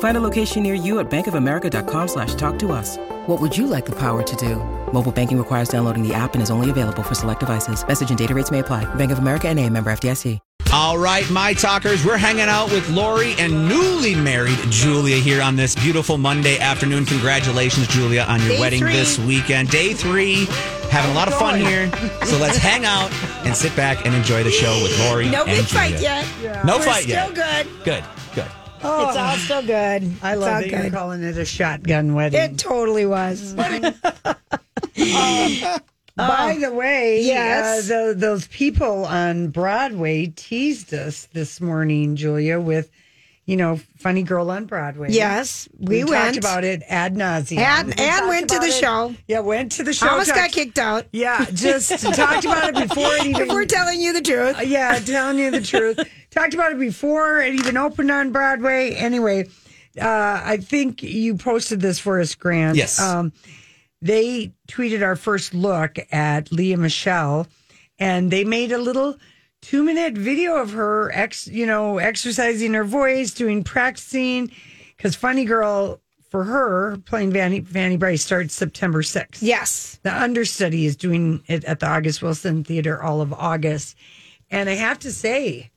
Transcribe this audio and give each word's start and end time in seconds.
Find 0.00 0.16
a 0.16 0.20
location 0.20 0.62
near 0.62 0.74
you 0.74 0.98
at 0.98 1.10
bankofamerica.com 1.10 2.08
slash 2.08 2.34
talk 2.34 2.58
to 2.58 2.72
us. 2.72 2.98
What 3.26 3.40
would 3.40 3.56
you 3.56 3.66
like 3.66 3.86
the 3.86 3.96
power 3.96 4.22
to 4.22 4.36
do? 4.36 4.56
Mobile 4.92 5.12
banking 5.12 5.38
requires 5.38 5.68
downloading 5.70 6.06
the 6.06 6.12
app 6.12 6.34
and 6.34 6.42
is 6.42 6.50
only 6.50 6.68
available 6.68 7.02
for 7.02 7.14
select 7.14 7.40
devices. 7.40 7.86
Message 7.86 8.10
and 8.10 8.18
data 8.18 8.34
rates 8.34 8.50
may 8.50 8.58
apply. 8.58 8.92
Bank 8.96 9.12
of 9.12 9.18
America 9.20 9.48
and 9.48 9.58
a 9.58 9.66
member 9.70 9.90
FDIC. 9.90 10.38
All 10.72 10.98
right, 10.98 11.28
my 11.30 11.52
talkers, 11.52 12.04
we're 12.04 12.16
hanging 12.16 12.42
out 12.48 12.70
with 12.70 12.88
Lori 12.90 13.34
and 13.38 13.68
newly 13.68 14.14
married 14.14 14.56
Julia 14.70 15.16
here 15.16 15.42
on 15.42 15.56
this 15.56 15.74
beautiful 15.74 16.16
Monday 16.16 16.60
afternoon. 16.60 17.04
Congratulations, 17.06 17.88
Julia, 17.88 18.22
on 18.28 18.38
your 18.42 18.50
Day 18.50 18.60
wedding 18.60 18.78
three. 18.78 18.92
this 18.92 19.18
weekend. 19.18 19.68
Day 19.70 19.94
three. 19.94 20.44
Having 20.90 21.10
a 21.10 21.14
lot 21.14 21.26
of 21.26 21.34
fun 21.34 21.58
here. 21.58 21.90
So 22.24 22.38
let's 22.38 22.56
hang 22.70 22.84
out 22.84 23.12
and 23.44 23.56
sit 23.56 23.74
back 23.74 24.06
and 24.06 24.14
enjoy 24.14 24.44
the 24.44 24.50
show 24.52 24.72
with 24.82 24.96
Lori 25.00 25.28
No 25.28 25.40
and 25.44 25.56
big 25.58 25.66
Julia. 25.66 25.90
fight 25.90 26.00
yet. 26.00 26.64
No 26.64 26.78
We're 26.78 26.84
fight 26.84 27.02
still 27.02 27.32
yet. 27.32 27.64
good. 27.74 27.84
Good, 27.84 28.04
good. 28.36 28.46
It's 28.82 29.16
all 29.16 29.36
still 29.36 29.62
good. 29.62 30.04
Oh. 30.04 30.18
I 30.22 30.32
It's 30.32 30.40
love 30.40 30.62
that 30.62 30.70
you're 30.70 30.90
calling 30.90 31.22
it 31.22 31.36
a 31.36 31.44
shotgun 31.44 32.14
wedding. 32.14 32.40
It 32.40 32.58
totally 32.58 33.06
was. 33.06 33.54
By 33.54 33.92
the 36.60 36.72
way, 36.72 37.22
Yes. 37.22 37.90
uh, 37.90 37.94
tho- 37.94 38.14
those 38.14 38.46
people 38.48 39.04
on 39.06 39.48
Broadway 39.48 40.32
teased 40.36 40.92
us 40.92 41.26
this 41.32 41.60
morning, 41.60 42.16
Julia, 42.16 42.60
with, 42.60 42.90
you 43.50 43.56
know, 43.56 43.80
Funny 43.98 44.22
Girl 44.22 44.48
on 44.52 44.66
Broadway. 44.66 45.08
Yes, 45.10 45.68
we 45.76 46.00
talked 46.02 46.10
went. 46.12 46.36
about 46.36 46.62
it 46.62 46.84
ad 46.86 47.16
nauseum. 47.16 47.58
And- 47.58 47.88
We 47.88 47.94
and 47.98 48.28
went 48.28 48.48
to 48.50 48.60
the 48.60 48.66
it. 48.66 48.72
show. 48.80 49.12
Yeah, 49.26 49.40
went 49.40 49.72
to 49.72 49.82
the 49.82 49.92
show. 49.92 50.08
Almost 50.08 50.32
got 50.36 50.52
kicked 50.52 50.78
out. 50.78 51.06
Yeah, 51.12 51.44
just 51.52 51.90
talked 52.14 52.44
about 52.44 52.68
it 52.76 52.88
before 52.88 53.12
it 53.16 53.26
even. 53.26 53.42
If 53.42 53.48
we're 53.48 53.64
telling 53.64 54.00
you 54.00 54.12
the 54.12 54.20
truth. 54.22 54.56
Uh, 54.56 54.62
yeah, 54.62 54.96
telling 55.00 55.38
you 55.40 55.50
the 55.50 55.60
truth. 55.62 55.98
Talked 56.30 56.54
about 56.54 56.70
it 56.70 56.78
before 56.78 57.40
it 57.40 57.54
even 57.54 57.76
opened 57.76 58.12
on 58.12 58.30
Broadway. 58.30 58.94
Anyway, 58.94 59.48
uh, 60.00 60.40
I 60.44 60.58
think 60.58 61.02
you 61.02 61.34
posted 61.34 61.80
this 61.80 61.98
for 61.98 62.20
us, 62.20 62.36
Grant. 62.36 62.76
Yes. 62.76 63.00
Um, 63.00 63.32
they 64.00 64.52
tweeted 64.68 65.02
our 65.02 65.16
first 65.16 65.54
look 65.54 65.98
at 66.12 66.52
Lea 66.52 66.76
Michele, 66.76 67.48
and 67.98 68.30
they 68.30 68.44
made 68.44 68.70
a 68.70 68.78
little 68.78 69.16
two 69.62 69.82
minute 69.84 70.14
video 70.14 70.56
of 70.56 70.72
her, 70.72 71.10
ex, 71.12 71.46
you 71.46 71.66
know, 71.66 71.98
exercising 71.98 72.74
her 72.74 72.84
voice, 72.84 73.32
doing 73.32 73.62
practicing. 73.64 74.50
Because 74.96 75.14
Funny 75.16 75.44
Girl, 75.44 76.00
for 76.28 76.44
her, 76.44 76.96
playing 77.06 77.32
Fanny, 77.32 77.60
Fanny 77.60 77.96
Brice 77.96 78.22
starts 78.24 78.54
September 78.54 79.02
6th. 79.02 79.38
Yes. 79.40 79.98
The 80.02 80.14
understudy 80.14 80.86
is 80.86 80.96
doing 80.96 81.42
it 81.46 81.64
at 81.64 81.80
the 81.80 81.86
August 81.88 82.22
Wilson 82.22 82.64
Theater 82.64 83.02
all 83.02 83.20
of 83.20 83.32
August. 83.32 83.96
And 84.50 84.68
I 84.68 84.74
have 84.74 84.98
to 85.00 85.12
say, 85.12 85.70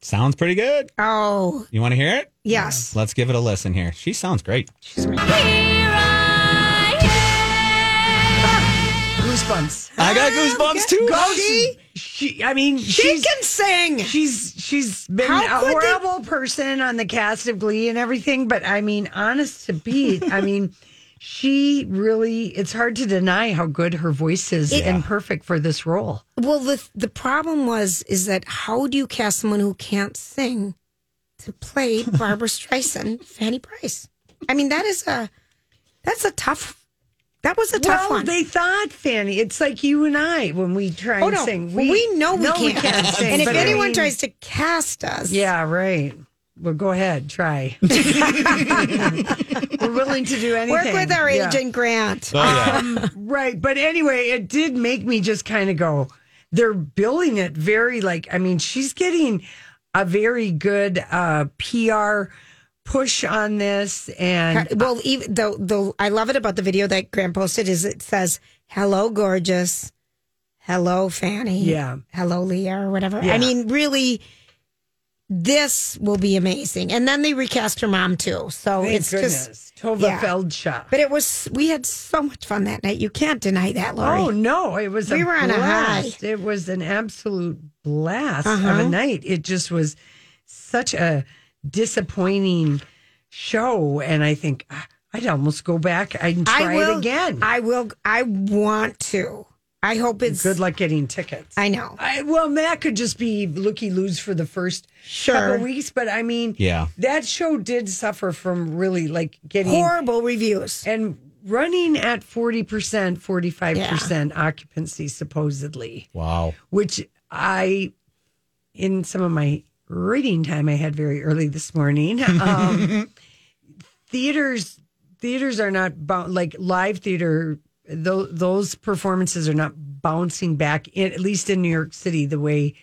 Sounds 0.00 0.34
pretty 0.36 0.54
good. 0.54 0.90
Oh, 0.98 1.66
You 1.70 1.80
want 1.80 1.92
to 1.92 1.96
hear 1.96 2.16
it? 2.16 2.30
yes. 2.42 2.94
Let's 2.94 3.14
give 3.14 3.30
it 3.30 3.36
a 3.36 3.40
listen 3.40 3.72
here. 3.72 3.92
She 3.92 4.12
sounds 4.12 4.42
great. 4.42 4.70
goosebumps. 9.18 9.90
I 9.98 10.14
got 10.14 10.32
goosebumps 10.32 10.86
too. 10.88 11.06
Goldie, 11.08 11.78
she, 12.28 12.42
I 12.44 12.54
mean, 12.54 12.78
She 12.78 13.20
can 13.20 13.42
sing. 13.42 13.98
she's 13.98 14.54
she's 14.56 15.06
been 15.08 15.26
How 15.28 15.44
a 15.44 15.60
could 15.60 15.68
they- 15.68 15.72
horrible 15.90 16.24
person 16.24 16.80
on 16.80 16.96
the 16.96 17.04
cast 17.04 17.48
of 17.48 17.58
Glee 17.58 17.88
and 17.88 17.98
everything, 17.98 18.48
but 18.48 18.64
I 18.66 18.80
mean, 18.80 19.08
honest 19.14 19.66
to 19.66 19.72
be, 19.72 20.20
I 20.30 20.40
mean, 20.50 20.74
she 21.18 21.86
really. 21.88 22.48
It's 22.48 22.72
hard 22.72 22.96
to 22.96 23.06
deny 23.06 23.52
how 23.52 23.66
good 23.66 23.94
her 23.94 24.12
voice 24.12 24.52
is 24.52 24.72
and 24.72 25.02
perfect 25.04 25.44
for 25.44 25.58
this 25.58 25.86
role. 25.86 26.22
Well, 26.38 26.58
the 26.60 26.82
the 26.94 27.08
problem 27.08 27.66
was 27.66 28.02
is 28.02 28.26
that 28.26 28.44
how 28.46 28.86
do 28.88 28.98
you 28.98 29.06
cast 29.06 29.38
someone 29.40 29.60
who 29.60 29.74
can't 29.74 30.16
sing 30.16 30.74
to 31.38 31.52
play 31.52 32.02
Barbra 32.18 32.48
Streisand, 32.48 33.24
Fanny 33.24 33.58
Brice? 33.58 34.08
I 34.48 34.54
mean, 34.54 34.68
that 34.68 34.84
is 34.84 35.06
a 35.06 35.30
that's 36.02 36.24
a 36.26 36.30
tough. 36.32 36.83
That 37.44 37.56
was 37.58 37.72
a 37.74 37.78
tough 37.78 38.00
well, 38.08 38.18
one. 38.18 38.24
they 38.26 38.42
thought 38.42 38.90
Fanny. 38.90 39.38
It's 39.38 39.60
like 39.60 39.82
you 39.82 40.04
and 40.06 40.16
I 40.16 40.48
when 40.50 40.74
we 40.74 40.90
try 40.90 41.20
oh 41.20 41.26
and 41.28 41.34
no, 41.36 41.44
sing. 41.44 41.74
we, 41.74 42.14
know 42.16 42.34
we 42.36 42.72
can't. 42.72 43.06
sing. 43.16 43.32
and 43.32 43.42
if 43.42 43.46
but 43.46 43.54
I 43.54 43.60
anyone 43.60 43.86
mean- 43.88 43.94
tries 43.94 44.16
to 44.18 44.28
cast 44.40 45.04
us, 45.04 45.30
Yeah, 45.30 45.62
right. 45.62 46.14
Well, 46.60 46.72
go 46.74 46.90
ahead, 46.92 47.28
try. 47.28 47.76
We're 47.82 47.98
willing 49.92 50.24
to 50.24 50.38
do 50.40 50.54
anything. 50.56 50.70
work 50.70 50.84
with 50.94 51.12
our 51.12 51.30
Yeah. 51.30 51.48
agent 51.48 51.72
Grant. 51.72 52.32
Oh, 52.34 52.42
yeah. 52.42 52.78
Um, 52.78 53.10
right. 53.16 53.60
But 53.60 53.76
anyway, 53.76 54.28
it 54.28 54.48
did 54.48 54.76
make 54.76 55.04
me 55.04 55.20
just 55.20 55.44
kind 55.44 55.68
of 55.68 55.76
go, 55.76 56.08
they're 56.52 56.72
billing 56.74 57.36
it 57.38 57.52
very 57.52 58.00
like, 58.00 58.28
I 58.32 58.38
mean, 58.38 58.58
she's 58.58 58.92
getting 58.92 59.42
a 59.94 60.04
very 60.04 60.50
good 60.52 61.04
uh, 61.10 61.46
PR 61.58 62.32
push 62.84 63.24
on 63.24 63.58
this. 63.58 64.08
And 64.10 64.68
well, 64.76 65.00
even 65.04 65.34
though 65.34 65.56
though 65.58 65.94
I 65.98 66.08
love 66.10 66.30
it 66.30 66.36
about 66.36 66.56
the 66.56 66.62
video 66.62 66.86
that 66.86 67.10
Grant 67.10 67.34
posted 67.34 67.68
is 67.68 67.84
it 67.84 68.02
says 68.02 68.40
"Hello, 68.66 69.10
gorgeous," 69.10 69.92
"Hello, 70.58 71.08
Fanny," 71.08 71.62
Yeah. 71.64 71.96
"Hello, 72.12 72.42
Lea," 72.42 72.70
or 72.70 72.90
whatever. 72.90 73.20
Yeah. 73.22 73.34
I 73.34 73.38
mean, 73.38 73.68
really, 73.68 74.20
this 75.30 75.96
will 76.00 76.18
be 76.18 76.36
amazing. 76.36 76.92
And 76.92 77.08
then 77.08 77.22
they 77.22 77.32
recast 77.34 77.80
her 77.80 77.88
mom 77.88 78.16
too, 78.16 78.48
so 78.50 78.82
thank 78.82 78.94
it's 78.96 79.10
goodness. 79.10 79.46
just. 79.46 79.60
Tovah 79.76 80.00
yeah. 80.02 80.20
Feldshuh. 80.20 80.84
But 80.90 81.00
it 81.00 81.10
was 81.10 81.48
we 81.52 81.68
had 81.68 81.84
so 81.84 82.22
much 82.22 82.46
fun 82.46 82.64
that 82.64 82.82
night. 82.84 82.98
You 82.98 83.10
can't 83.10 83.40
deny 83.40 83.72
that, 83.72 83.96
Lori. 83.96 84.20
Oh 84.20 84.30
no! 84.30 84.76
It 84.76 84.88
was 84.88 85.10
We 85.10 85.24
were 85.24 85.34
on 85.36 85.50
a 85.50 85.60
high. 85.60 86.12
It 86.22 86.40
was 86.40 86.68
an 86.68 86.80
absolute 86.82 87.58
blast 87.82 88.46
of 88.46 88.64
Uh-huh. 88.64 88.82
a 88.84 88.88
night. 88.88 89.22
It 89.24 89.42
just 89.42 89.70
was 89.70 89.96
such 90.46 90.94
a 90.94 91.24
disappointing 91.68 92.80
show, 93.28 94.00
and 94.00 94.22
I 94.24 94.34
think 94.34 94.66
ah, 94.70 94.86
I'd 95.12 95.26
almost 95.26 95.64
go 95.64 95.78
back 95.78 96.14
and 96.22 96.46
try 96.46 96.72
I 96.72 96.76
will 96.76 96.96
it 96.96 96.98
again. 96.98 97.38
I 97.42 97.60
will. 97.60 97.88
I 98.04 98.22
want 98.22 98.98
to. 99.00 99.46
I 99.82 99.96
hope 99.96 100.22
it's 100.22 100.42
Good 100.42 100.58
luck 100.58 100.76
getting 100.76 101.06
tickets. 101.06 101.58
I 101.58 101.68
know. 101.68 101.94
I, 101.98 102.22
well, 102.22 102.48
that 102.54 102.80
could 102.80 102.96
just 102.96 103.18
be 103.18 103.46
looky 103.46 103.90
loos 103.90 104.18
for 104.18 104.32
the 104.32 104.46
first 104.46 104.86
Sure. 105.04 105.34
couple 105.34 105.58
weeks, 105.64 105.90
but 105.90 106.08
I 106.08 106.22
mean, 106.22 106.54
Yeah. 106.58 106.86
that 106.96 107.26
show 107.26 107.58
did 107.58 107.90
suffer 107.90 108.32
from 108.32 108.76
really 108.76 109.08
like 109.08 109.38
getting 109.46 109.70
Horrible 109.72 110.22
reviews. 110.22 110.86
and 110.86 111.18
running 111.44 111.98
at 111.98 112.24
forty 112.24 112.62
percent, 112.62 113.20
forty 113.20 113.50
five 113.50 113.76
percent 113.88 114.34
occupancy 114.34 115.06
supposedly 115.08 116.08
Wow. 116.14 116.54
which 116.70 117.06
I, 117.30 117.92
in 118.72 119.04
some 119.04 119.20
of 119.20 119.32
my 119.32 119.64
reading 119.88 120.42
time 120.44 120.68
I 120.68 120.74
had 120.74 120.94
very 120.96 121.22
early 121.22 121.48
this 121.48 121.74
morning, 121.74 122.22
um, 122.40 123.10
theaters 124.08 124.80
theaters 125.18 125.58
are 125.58 125.70
not 125.70 126.06
bou- 126.06 126.26
like 126.26 126.54
live 126.58 126.98
theater. 126.98 127.58
Those, 127.86 128.28
those 128.30 128.74
performances 128.74 129.48
are 129.48 129.54
not 129.54 129.72
bouncing 129.76 130.56
back 130.56 130.88
in 130.88 131.12
at 131.12 131.20
least 131.20 131.50
in 131.50 131.60
New 131.62 131.70
York 131.70 131.92
City 131.92 132.26
the 132.26 132.40
way 132.40 132.74